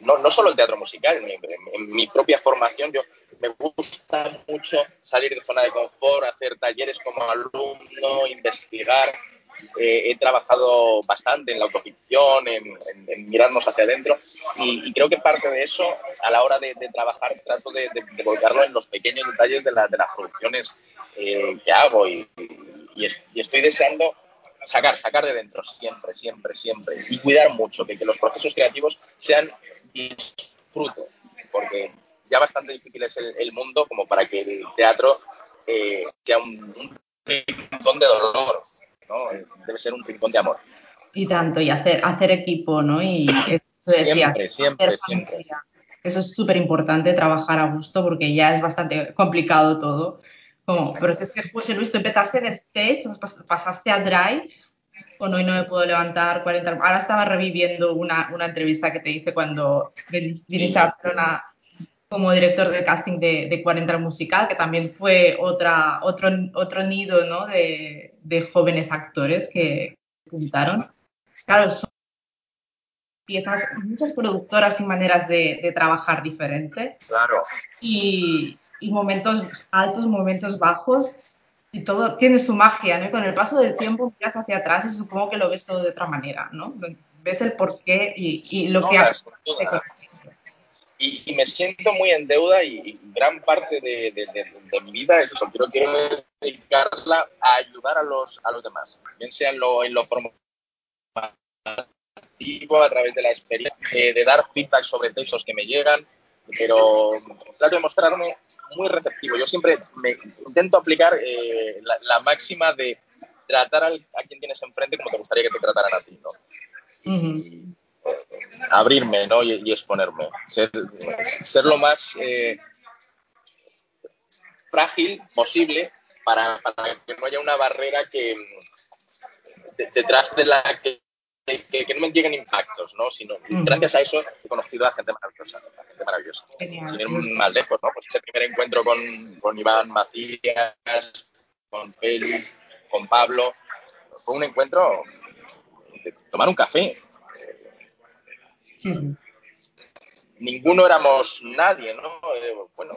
no, 0.00 0.18
no, 0.18 0.30
solo 0.30 0.50
el 0.50 0.56
teatro 0.56 0.76
musical, 0.76 1.16
en 1.16 1.24
mi, 1.24 1.32
en 1.32 1.86
mi, 1.88 2.06
propia 2.06 2.38
formación 2.38 2.92
yo 2.92 3.02
me 3.40 3.48
gusta 3.48 4.30
mucho 4.48 4.78
salir 5.00 5.34
de 5.34 5.44
zona 5.44 5.62
de 5.62 5.70
confort, 5.70 6.24
hacer 6.24 6.58
talleres 6.58 6.98
como 6.98 7.22
alumno, 7.30 8.26
investigar. 8.28 9.12
Eh, 9.78 10.10
he 10.10 10.16
trabajado 10.16 11.02
bastante 11.02 11.52
en 11.52 11.58
la 11.58 11.66
autoficción, 11.66 12.48
en, 12.48 12.64
en, 13.06 13.26
mirarnos 13.26 13.68
hacia 13.68 13.84
adentro 13.84 14.18
y, 14.56 14.88
y, 14.88 14.92
creo 14.94 15.10
que 15.10 15.18
parte 15.18 15.50
de 15.50 15.62
eso, 15.62 15.84
a 16.22 16.30
la 16.30 16.42
hora 16.42 16.58
de, 16.58 16.72
de 16.80 16.88
trabajar, 16.88 17.30
trato 17.44 17.70
de, 17.70 17.86
de, 17.92 18.22
volcarlo 18.22 18.64
en 18.64 18.72
los 18.72 18.86
pequeños 18.86 19.26
detalles 19.30 19.62
de, 19.62 19.72
la, 19.72 19.86
de 19.88 19.98
las 19.98 20.08
producciones 20.16 20.86
eh, 21.16 21.58
que 21.62 21.70
hago 21.70 22.08
y, 22.08 22.26
y, 22.38 23.06
y 23.34 23.40
estoy 23.40 23.60
deseando 23.60 24.16
sacar, 24.64 24.96
sacar 24.96 25.24
de 25.24 25.34
dentro, 25.34 25.62
siempre, 25.62 26.14
siempre, 26.14 26.54
siempre. 26.54 26.94
Y 27.08 27.18
cuidar 27.18 27.52
mucho, 27.54 27.84
que, 27.86 27.96
que 27.96 28.04
los 28.04 28.18
procesos 28.18 28.54
creativos 28.54 28.98
sean 29.18 29.50
disfruto, 29.92 31.08
porque 31.50 31.92
ya 32.30 32.38
bastante 32.38 32.72
difícil 32.72 33.02
es 33.02 33.16
el, 33.16 33.52
mundo 33.52 33.86
como 33.86 34.06
para 34.06 34.26
que 34.26 34.40
el 34.40 34.64
teatro 34.76 35.20
eh, 35.66 36.04
sea 36.24 36.38
un, 36.38 36.52
un, 36.80 36.98
rincón 37.24 37.98
de 37.98 38.06
dolor, 38.06 38.62
¿no? 39.08 39.26
Debe 39.66 39.78
ser 39.78 39.94
un 39.94 40.04
rincón 40.04 40.32
de 40.32 40.38
amor. 40.38 40.56
Y 41.12 41.28
tanto, 41.28 41.60
y 41.60 41.70
hacer, 41.70 42.00
hacer 42.04 42.30
equipo, 42.30 42.82
¿no? 42.82 43.02
Y 43.02 43.26
decía, 43.86 44.14
siempre, 44.14 44.48
siempre, 44.48 44.96
siempre. 44.96 45.46
Eso 46.02 46.18
es 46.18 46.34
súper 46.34 46.56
importante, 46.56 47.12
trabajar 47.12 47.60
a 47.60 47.72
gusto, 47.72 48.02
porque 48.02 48.34
ya 48.34 48.54
es 48.54 48.60
bastante 48.60 49.14
complicado 49.14 49.78
todo 49.78 50.20
Como, 50.64 50.94
pero 50.94 51.12
es 51.12 51.30
que 51.30 51.50
José 51.50 51.74
Luis, 51.74 51.90
tú 51.90 51.98
empezaste 51.98 52.40
de 52.40 52.48
stage, 52.48 53.02
pasaste 53.48 53.90
a 53.90 53.98
drive, 53.98 54.48
con 55.18 55.34
hoy 55.34 55.44
no 55.44 55.52
me 55.52 55.64
puedo 55.64 55.84
levantar 55.84 56.42
40. 56.42 56.70
Ahora 56.70 56.98
estaba 56.98 57.24
reviviendo 57.24 57.94
una, 57.94 58.30
una 58.32 58.46
entrevista 58.46 58.92
que 58.92 59.00
te 59.00 59.10
hice 59.10 59.34
cuando 59.34 59.92
viniste 60.48 60.78
a 60.78 60.86
Barcelona 60.86 61.42
como 62.08 62.30
director 62.30 62.68
de 62.68 62.84
casting 62.84 63.18
de, 63.18 63.48
de 63.48 63.62
40 63.62 63.96
musical, 63.98 64.46
que 64.46 64.54
también 64.54 64.88
fue 64.88 65.36
otra, 65.40 66.00
otro, 66.02 66.28
otro 66.54 66.82
nido 66.82 67.24
¿no? 67.24 67.46
de, 67.46 68.14
de 68.22 68.42
jóvenes 68.42 68.92
actores 68.92 69.48
que 69.50 69.96
juntaron. 70.30 70.92
Claro, 71.46 71.70
son 71.70 71.90
piezas, 73.24 73.64
muchas 73.82 74.12
productoras 74.12 74.78
y 74.80 74.84
maneras 74.84 75.26
de, 75.26 75.60
de 75.62 75.72
trabajar 75.72 76.22
diferente. 76.22 76.98
Claro. 77.08 77.40
Y, 77.80 78.58
y, 78.82 78.90
momentos 78.90 79.66
altos, 79.70 80.06
momentos 80.06 80.58
bajos, 80.58 81.36
y 81.72 81.84
todo 81.84 82.16
tiene 82.16 82.38
su 82.38 82.54
magia, 82.54 82.98
¿no? 82.98 83.06
Y 83.06 83.10
con 83.10 83.24
el 83.24 83.32
paso 83.32 83.58
del 83.58 83.76
tiempo 83.76 84.12
miras 84.18 84.36
hacia 84.36 84.58
atrás 84.58 84.84
y 84.84 84.90
supongo 84.90 85.30
que 85.30 85.38
lo 85.38 85.48
ves 85.48 85.64
todo 85.64 85.82
de 85.82 85.90
otra 85.90 86.06
manera, 86.06 86.50
¿no? 86.52 86.74
Ves 87.22 87.40
el 87.40 87.54
porqué 87.54 88.12
y, 88.14 88.42
y 88.50 88.68
lo 88.68 88.80
no, 88.80 88.90
que 88.90 88.98
hace. 88.98 89.24
Y, 90.98 91.22
y, 91.26 91.34
me 91.34 91.46
siento 91.46 91.92
muy 91.94 92.10
en 92.10 92.28
deuda 92.28 92.62
y, 92.62 92.80
y 92.84 93.00
gran 93.12 93.40
parte 93.40 93.80
de, 93.80 94.12
de, 94.12 94.26
de, 94.32 94.44
de, 94.70 94.80
mi 94.82 94.92
vida 94.92 95.20
es 95.20 95.32
eso, 95.32 95.48
quiero, 95.50 95.66
quiero 95.66 95.90
dedicarla 96.40 97.28
a 97.40 97.54
ayudar 97.56 97.98
a 97.98 98.02
los, 98.04 98.38
a 98.44 98.52
los 98.52 98.62
demás, 98.62 99.00
bien 99.18 99.32
sea 99.32 99.50
en 99.50 99.58
lo, 99.58 99.82
en 99.82 99.94
lo 99.94 100.04
formativo, 100.04 100.36
a 101.16 102.88
través 102.88 103.14
de 103.14 103.22
la 103.22 103.30
experiencia, 103.30 104.14
de 104.14 104.24
dar 104.24 104.44
feedback 104.54 104.84
sobre 104.84 105.12
textos 105.12 105.44
que 105.44 105.54
me 105.54 105.64
llegan, 105.64 105.98
pero 106.58 107.12
trato 107.58 107.76
de 107.76 107.80
mostrarme 107.80 108.36
muy 108.76 108.88
receptivo. 108.88 109.36
Yo 109.36 109.46
siempre 109.46 109.78
me 109.96 110.16
intento 110.46 110.76
aplicar 110.76 111.12
eh, 111.14 111.80
la, 111.82 111.98
la, 112.02 112.20
máxima 112.20 112.72
de 112.72 112.98
tratar 113.46 113.84
al, 113.84 114.06
a 114.14 114.22
quien 114.22 114.40
tienes 114.40 114.62
enfrente 114.62 114.96
como 114.96 115.10
te 115.10 115.18
gustaría 115.18 115.44
que 115.44 115.50
te 115.50 115.58
trataran 115.58 115.94
a 115.94 116.00
ti, 116.00 116.18
¿no? 116.22 116.30
Uh 117.10 117.22
-huh 117.22 117.74
abrirme 118.70 119.26
¿no? 119.26 119.42
y, 119.42 119.62
y 119.64 119.72
exponerme, 119.72 120.28
ser, 120.48 120.70
ser, 121.44 121.64
lo 121.64 121.78
más 121.78 122.16
eh, 122.16 122.58
frágil 124.70 125.22
posible 125.34 125.90
para, 126.24 126.60
para, 126.60 126.94
que 127.06 127.14
no 127.14 127.26
haya 127.26 127.40
una 127.40 127.56
barrera 127.56 128.00
que 128.10 128.34
de, 129.76 129.90
detrás 129.94 130.34
de 130.34 130.44
la 130.44 130.62
que, 130.82 131.00
que, 131.44 131.84
que, 131.84 131.94
no 131.94 132.00
me 132.00 132.12
lleguen 132.12 132.34
impactos, 132.34 132.94
¿no? 132.96 133.10
sino 133.10 133.34
uh 133.34 133.38
-huh. 133.38 133.64
gracias 133.64 133.94
a 133.96 134.00
eso 134.00 134.22
he 134.44 134.48
conocido 134.48 134.86
a 134.86 134.92
gente 134.92 135.12
maravillosa, 135.12 135.58
a 135.58 135.84
gente 135.84 136.04
maravillosa. 136.04 136.44
Genial. 136.58 136.88
Sin 136.88 137.00
ir 137.00 137.08
más 137.08 137.52
lejos, 137.52 137.78
¿no? 137.82 137.90
pues 137.92 138.06
ese 138.08 138.20
primer 138.20 138.50
encuentro 138.50 138.84
con, 138.84 138.98
con 139.40 139.58
Iván 139.58 139.90
Macías, 139.90 141.30
con 141.68 141.92
Félix, 141.94 142.56
con 142.90 143.08
Pablo, 143.08 143.54
fue 144.24 144.36
un 144.36 144.44
encuentro 144.44 145.02
de 146.04 146.12
tomar 146.30 146.48
un 146.48 146.54
café. 146.54 147.02
Ninguno 150.38 150.86
éramos 150.86 151.40
nadie, 151.44 151.94
¿no? 151.94 152.20
Eh, 152.34 152.54
bueno, 152.74 152.94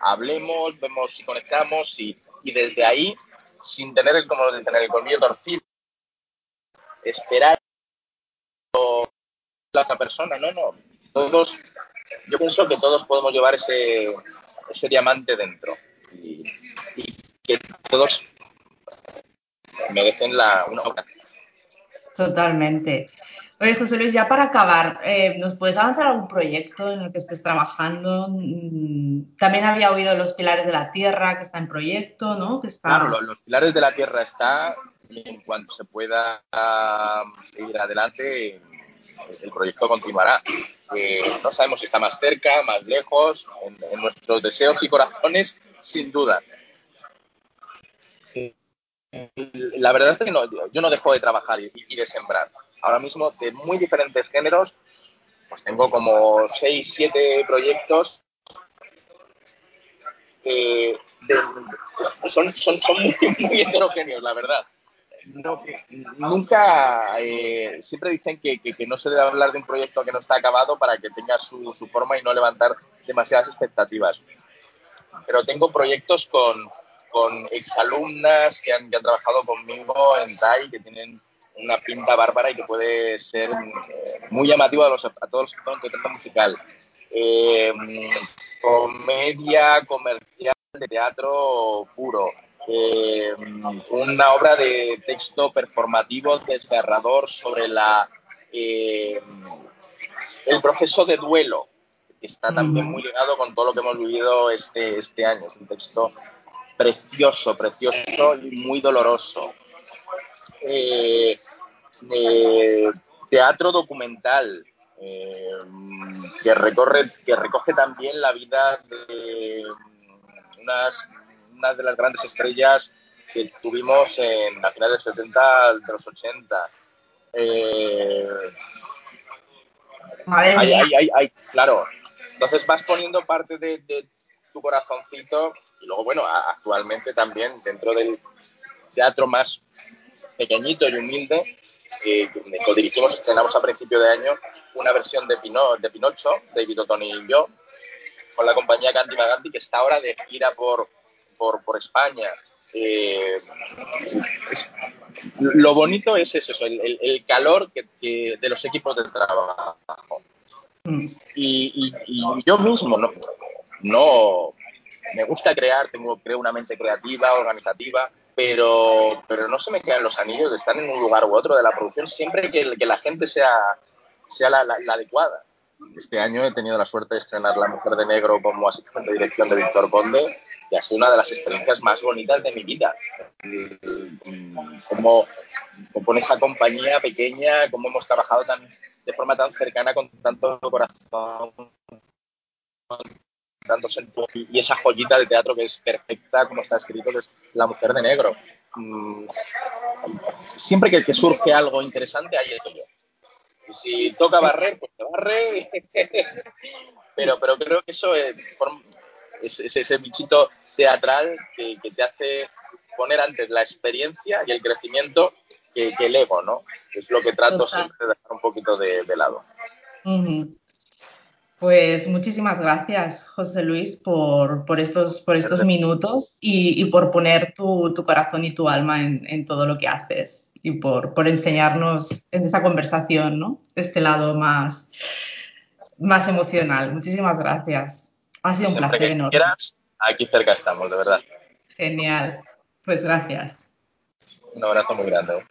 hablemos, 0.00 0.80
vemos 0.80 1.12
si 1.12 1.24
conectamos 1.24 1.98
y, 2.00 2.16
y, 2.42 2.50
desde 2.50 2.84
ahí, 2.84 3.16
sin 3.62 3.94
tener 3.94 4.16
el, 4.16 4.26
como 4.26 4.50
de 4.50 4.64
tener 4.64 4.82
el 4.82 4.88
colmillo 4.88 5.20
torcido, 5.20 5.62
esperar 7.04 7.59
otra 9.82 9.96
persona, 9.96 10.38
no, 10.38 10.52
no. 10.52 10.72
Todos, 11.12 11.60
yo 12.28 12.38
pienso 12.38 12.68
que 12.68 12.76
todos 12.76 13.04
podemos 13.04 13.32
llevar 13.32 13.54
ese, 13.54 14.06
ese 14.70 14.88
diamante 14.88 15.36
dentro 15.36 15.72
y, 16.22 16.42
y 16.96 17.04
que 17.42 17.58
todos 17.88 18.24
merecen 19.92 20.36
la, 20.36 20.66
una 20.70 20.82
ocasión. 20.82 21.26
Totalmente. 22.16 23.06
Oye, 23.62 23.74
José 23.74 23.98
Luis, 23.98 24.12
ya 24.12 24.26
para 24.26 24.44
acabar, 24.44 25.00
eh, 25.04 25.36
¿nos 25.38 25.54
puedes 25.54 25.76
avanzar 25.76 26.06
algún 26.06 26.28
proyecto 26.28 26.90
en 26.90 27.02
el 27.02 27.12
que 27.12 27.18
estés 27.18 27.42
trabajando? 27.42 28.28
Mm, 28.30 29.36
también 29.36 29.64
había 29.64 29.90
oído 29.90 30.16
Los 30.16 30.32
Pilares 30.32 30.64
de 30.64 30.72
la 30.72 30.90
Tierra, 30.92 31.36
que 31.36 31.42
está 31.42 31.58
en 31.58 31.68
proyecto, 31.68 32.36
¿no? 32.36 32.60
Que 32.60 32.68
está... 32.68 32.88
Claro, 32.88 33.20
Los 33.20 33.42
Pilares 33.42 33.74
de 33.74 33.80
la 33.82 33.92
Tierra 33.92 34.22
está 34.22 34.74
y 35.10 35.28
en 35.28 35.42
cuanto 35.42 35.74
se 35.74 35.84
pueda 35.84 36.42
seguir 37.42 37.78
adelante, 37.78 38.62
el 39.42 39.50
proyecto 39.50 39.88
continuará. 39.88 40.42
Eh, 40.94 41.22
no 41.42 41.50
sabemos 41.50 41.80
si 41.80 41.86
está 41.86 41.98
más 41.98 42.18
cerca, 42.18 42.62
más 42.62 42.82
lejos, 42.84 43.46
en, 43.64 44.00
nuestros 44.00 44.42
deseos 44.42 44.82
y 44.82 44.88
corazones, 44.88 45.56
sin 45.80 46.10
duda. 46.10 46.42
La 49.76 49.92
verdad 49.92 50.12
es 50.12 50.18
que 50.18 50.30
no, 50.30 50.48
yo 50.70 50.80
no 50.80 50.90
dejo 50.90 51.12
de 51.12 51.20
trabajar 51.20 51.60
y, 51.60 51.70
y 51.74 51.96
de 51.96 52.06
sembrar 52.06 52.48
ahora 52.82 52.98
mismo 52.98 53.30
de 53.40 53.52
muy 53.52 53.78
diferentes 53.78 54.28
géneros. 54.28 54.74
Pues 55.48 55.64
tengo 55.64 55.90
como 55.90 56.46
6, 56.46 56.92
7 56.94 57.44
proyectos 57.46 58.22
eh, 60.44 60.94
de, 61.28 61.34
son, 62.28 62.54
son, 62.56 62.78
son 62.78 63.02
muy, 63.02 63.16
muy, 63.38 63.60
heterogéneos, 63.60 64.22
la 64.22 64.32
verdad. 64.32 64.66
Nunca, 66.18 67.20
eh, 67.20 67.78
siempre 67.82 68.10
dicen 68.10 68.40
que, 68.40 68.58
que, 68.58 68.86
no 68.86 68.96
se 68.96 69.10
debe 69.10 69.22
hablar 69.22 69.52
de 69.52 69.58
un 69.58 69.66
proyecto 69.66 70.04
que 70.04 70.12
no 70.12 70.18
está 70.18 70.36
acabado 70.36 70.78
para 70.78 70.96
que 70.96 71.10
tenga 71.10 71.38
su, 71.38 71.72
su 71.74 71.86
forma 71.88 72.18
y 72.18 72.22
no 72.22 72.32
levantar 72.32 72.74
demasiadas 73.06 73.48
expectativas. 73.48 74.24
Pero 75.26 75.44
tengo 75.44 75.70
proyectos 75.70 76.26
con, 76.26 76.56
con 77.10 77.46
exalumnas 77.50 78.60
que 78.60 78.72
han, 78.72 78.90
que 78.90 78.96
han 78.96 79.02
trabajado 79.02 79.44
conmigo 79.44 79.94
en 80.18 80.36
TAI, 80.36 80.70
que 80.70 80.80
tienen 80.80 81.20
una 81.56 81.78
pinta 81.78 82.16
bárbara 82.16 82.50
y 82.50 82.54
que 82.54 82.64
puede 82.64 83.18
ser 83.18 83.50
eh, 83.50 84.20
muy 84.30 84.48
llamativo 84.48 84.84
a, 84.84 84.88
los, 84.88 85.04
a 85.04 85.10
todos 85.10 85.54
los 85.62 85.80
que 85.80 85.90
teatro 85.90 86.10
musical. 86.10 86.56
Eh, 87.10 87.72
comedia 88.60 89.84
comercial 89.86 90.54
de 90.72 90.88
teatro 90.88 91.88
puro. 91.94 92.30
Eh, 92.68 93.34
una 93.90 94.32
obra 94.34 94.54
de 94.56 95.02
texto 95.06 95.52
performativo 95.52 96.38
desgarrador 96.40 97.28
sobre 97.28 97.68
la 97.68 98.08
eh, 98.52 99.20
el 100.46 100.60
proceso 100.60 101.04
de 101.04 101.16
duelo 101.16 101.68
que 102.20 102.26
está 102.26 102.54
también 102.54 102.90
muy 102.90 103.02
ligado 103.02 103.38
con 103.38 103.54
todo 103.54 103.66
lo 103.66 103.72
que 103.72 103.80
hemos 103.80 103.98
vivido 103.98 104.50
este, 104.50 104.98
este 104.98 105.24
año. 105.24 105.46
Es 105.46 105.56
un 105.56 105.66
texto 105.66 106.12
precioso, 106.76 107.56
precioso 107.56 108.36
y 108.42 108.50
muy 108.66 108.80
doloroso 108.80 109.54
eh, 110.62 111.38
eh, 112.10 112.90
teatro 113.30 113.72
documental 113.72 114.64
eh, 115.00 115.58
que 116.42 116.54
recorre, 116.54 117.04
que 117.24 117.36
recoge 117.36 117.72
también 117.72 118.20
la 118.20 118.32
vida 118.32 118.80
de 118.88 119.64
unas, 120.60 121.08
una 121.60 121.74
de 121.74 121.82
las 121.82 121.96
grandes 121.96 122.24
estrellas 122.24 122.92
que 123.32 123.52
tuvimos 123.62 124.18
en 124.18 124.60
la 124.62 124.70
final 124.70 124.90
del 124.90 125.00
70 125.00 125.74
de 125.74 125.92
los 125.92 126.06
80. 126.06 126.56
Eh, 127.34 128.28
Madre 130.26 130.54
hay, 130.56 130.66
mía. 130.66 130.82
hay, 130.84 130.94
hay, 130.94 131.10
hay, 131.14 131.28
claro. 131.52 131.84
Entonces 132.32 132.66
vas 132.66 132.82
poniendo 132.82 133.24
parte 133.26 133.58
de, 133.58 133.78
de, 133.78 134.08
tu 134.52 134.60
corazoncito 134.60 135.52
y 135.80 135.86
luego, 135.86 136.02
bueno, 136.02 136.22
actualmente 136.26 137.12
también 137.14 137.56
dentro 137.64 137.94
del 137.94 138.18
teatro 138.94 139.26
más 139.28 139.62
pequeñito 140.36 140.88
y 140.88 140.96
humilde, 140.96 141.56
eh, 142.04 142.28
co-dirigimos, 142.64 143.14
estrenamos 143.14 143.54
a 143.54 143.60
principio 143.60 144.00
de 144.00 144.08
año 144.08 144.32
una 144.74 144.92
versión 144.92 145.28
de, 145.28 145.36
Pino, 145.36 145.76
de 145.78 145.90
Pinocho, 145.90 146.30
David 146.54 146.80
Tony 146.88 147.12
y 147.12 147.28
yo, 147.28 147.46
con 148.34 148.46
la 148.46 148.54
compañía 148.54 148.90
Gandhi 148.90 149.16
Maganti, 149.16 149.50
que 149.50 149.58
está 149.58 149.78
ahora 149.78 150.00
de 150.00 150.16
gira 150.28 150.50
por, 150.56 150.88
por, 151.40 151.64
por 151.64 151.78
España. 151.78 152.28
Eh, 152.74 153.36
es, 154.52 154.70
lo 155.40 155.74
bonito 155.74 156.16
es 156.16 156.34
eso, 156.34 156.52
el, 156.66 156.98
el, 157.00 157.24
calor 157.24 157.72
que, 157.72 157.88
que, 158.00 158.36
de 158.38 158.48
los 158.48 158.62
equipos 158.66 158.94
de 158.94 159.04
trabajo. 159.10 160.22
Y, 161.34 161.72
y, 161.74 161.94
y 162.06 162.22
yo 162.46 162.58
mismo 162.58 162.98
no, 162.98 163.10
no, 163.80 164.54
me 165.14 165.24
gusta 165.24 165.54
crear, 165.54 165.88
tengo, 165.88 166.18
creo 166.18 166.38
una 166.38 166.52
mente 166.52 166.76
creativa, 166.76 167.32
organizativa, 167.32 168.10
pero, 168.34 169.22
pero 169.26 169.48
no 169.48 169.58
se 169.58 169.72
me 169.72 169.80
quedan 169.80 170.02
los 170.02 170.18
anillos 170.18 170.50
de 170.50 170.56
estar 170.56 170.76
en 170.76 170.88
un 170.88 171.00
lugar 171.00 171.24
u 171.24 171.34
otro 171.34 171.56
de 171.56 171.62
la 171.62 171.72
producción 171.72 172.06
siempre 172.06 172.50
que, 172.50 172.76
que 172.76 172.86
la 172.86 172.98
gente 172.98 173.26
sea, 173.26 173.50
sea 174.28 174.50
la, 174.50 174.62
la, 174.64 174.78
la, 174.80 174.92
adecuada. 174.92 175.42
Este 175.96 176.20
año 176.20 176.44
he 176.44 176.52
tenido 176.52 176.76
la 176.76 176.84
suerte 176.84 177.14
de 177.14 177.20
estrenar 177.20 177.56
La 177.56 177.68
Mujer 177.68 177.96
de 177.96 178.06
Negro 178.06 178.40
como 178.42 178.68
asistente 178.68 179.10
de 179.10 179.14
dirección 179.14 179.48
de 179.48 179.56
Víctor 179.56 179.90
Conde 179.90 180.20
y 180.70 180.76
ha 180.76 180.82
sido 180.82 180.98
una 180.98 181.10
de 181.10 181.16
las 181.16 181.30
experiencias 181.32 181.82
más 181.82 182.00
bonitas 182.00 182.42
de 182.42 182.52
mi 182.52 182.62
vida. 182.62 182.94
Como, 184.88 185.26
con 186.04 186.16
esa 186.16 186.38
compañía 186.38 187.00
pequeña, 187.00 187.70
como 187.70 187.88
hemos 187.88 188.06
trabajado 188.06 188.44
de 189.04 189.12
forma 189.12 189.36
tan 189.36 189.52
cercana 189.52 189.92
con 189.92 190.08
tanto 190.22 190.60
corazón, 190.60 191.52
dándose 193.66 194.06
y 194.34 194.58
esa 194.58 194.76
joyita 194.76 195.18
de 195.18 195.26
teatro 195.26 195.54
que 195.54 195.64
es 195.64 195.78
perfecta, 195.78 196.48
como 196.48 196.62
está 196.62 196.76
escrito, 196.76 197.10
que 197.10 197.18
es 197.18 197.30
La 197.54 197.66
mujer 197.66 197.92
de 197.92 198.02
negro. 198.02 198.36
Mm, 198.76 199.26
siempre 200.56 200.90
que, 200.90 201.14
surge 201.14 201.52
algo 201.52 201.82
interesante, 201.82 202.38
ahí 202.38 202.52
estoy 202.52 202.74
yo. 202.74 202.82
Y 203.68 203.74
si 203.74 204.12
toca 204.12 204.40
barrer, 204.40 204.78
pues 204.78 204.92
te 204.96 205.04
barre. 205.04 205.70
pero, 207.16 207.40
pero 207.40 207.58
creo 207.58 207.82
que 207.82 207.90
eso 207.90 208.14
es, 208.14 208.36
ese 209.42 209.98
bichito 209.98 210.50
teatral 210.76 211.36
que, 211.56 211.76
te 211.94 212.02
hace 212.02 212.48
poner 212.96 213.20
antes 213.20 213.48
la 213.50 213.60
experiencia 213.60 214.42
y 214.46 214.50
el 214.50 214.62
crecimiento 214.62 215.34
que, 215.74 215.92
el 215.98 216.16
ego, 216.16 216.42
¿no? 216.42 216.62
Es 216.94 217.10
lo 217.10 217.20
que 217.20 217.32
trato 217.32 217.66
siempre 217.66 217.96
de 218.00 218.06
dejar 218.08 218.32
un 218.32 218.40
poquito 218.40 218.76
de, 218.76 219.16
lado. 219.16 219.44
Pues 221.58 222.08
muchísimas 222.08 222.58
gracias, 222.58 223.28
José 223.28 223.62
Luis, 223.62 223.96
por, 223.96 224.64
estos, 224.80 225.20
por 225.20 225.36
estos 225.36 225.62
minutos 225.64 226.38
y, 226.40 226.86
por 226.86 227.10
poner 227.10 227.52
tu, 227.54 227.92
corazón 228.04 228.44
y 228.44 228.54
tu 228.54 228.68
alma 228.68 229.02
en, 229.02 229.44
todo 229.44 229.66
lo 229.66 229.76
que 229.76 229.86
haces 229.86 230.50
y 230.62 230.72
por, 230.80 231.12
enseñarnos 231.28 232.24
en 232.30 232.44
esta 232.44 232.62
conversación, 232.62 233.38
¿no? 233.38 233.60
Este 233.74 234.00
lado 234.00 234.34
más, 234.34 234.88
más 235.98 236.26
emocional. 236.28 236.94
Muchísimas 236.94 237.38
gracias. 237.38 238.09
Ha 238.42 238.54
sido 238.54 238.70
un 238.70 238.76
placer 238.76 239.02
enorme. 239.02 239.30
Quieras, 239.30 239.76
aquí 239.98 240.26
cerca 240.26 240.52
estamos, 240.52 240.90
de 240.90 240.96
verdad. 240.96 241.20
Genial. 241.68 242.40
Pues 242.84 243.04
gracias. 243.04 243.68
Un 244.54 244.64
abrazo 244.64 244.94
muy 244.94 245.06
grande. 245.06 245.44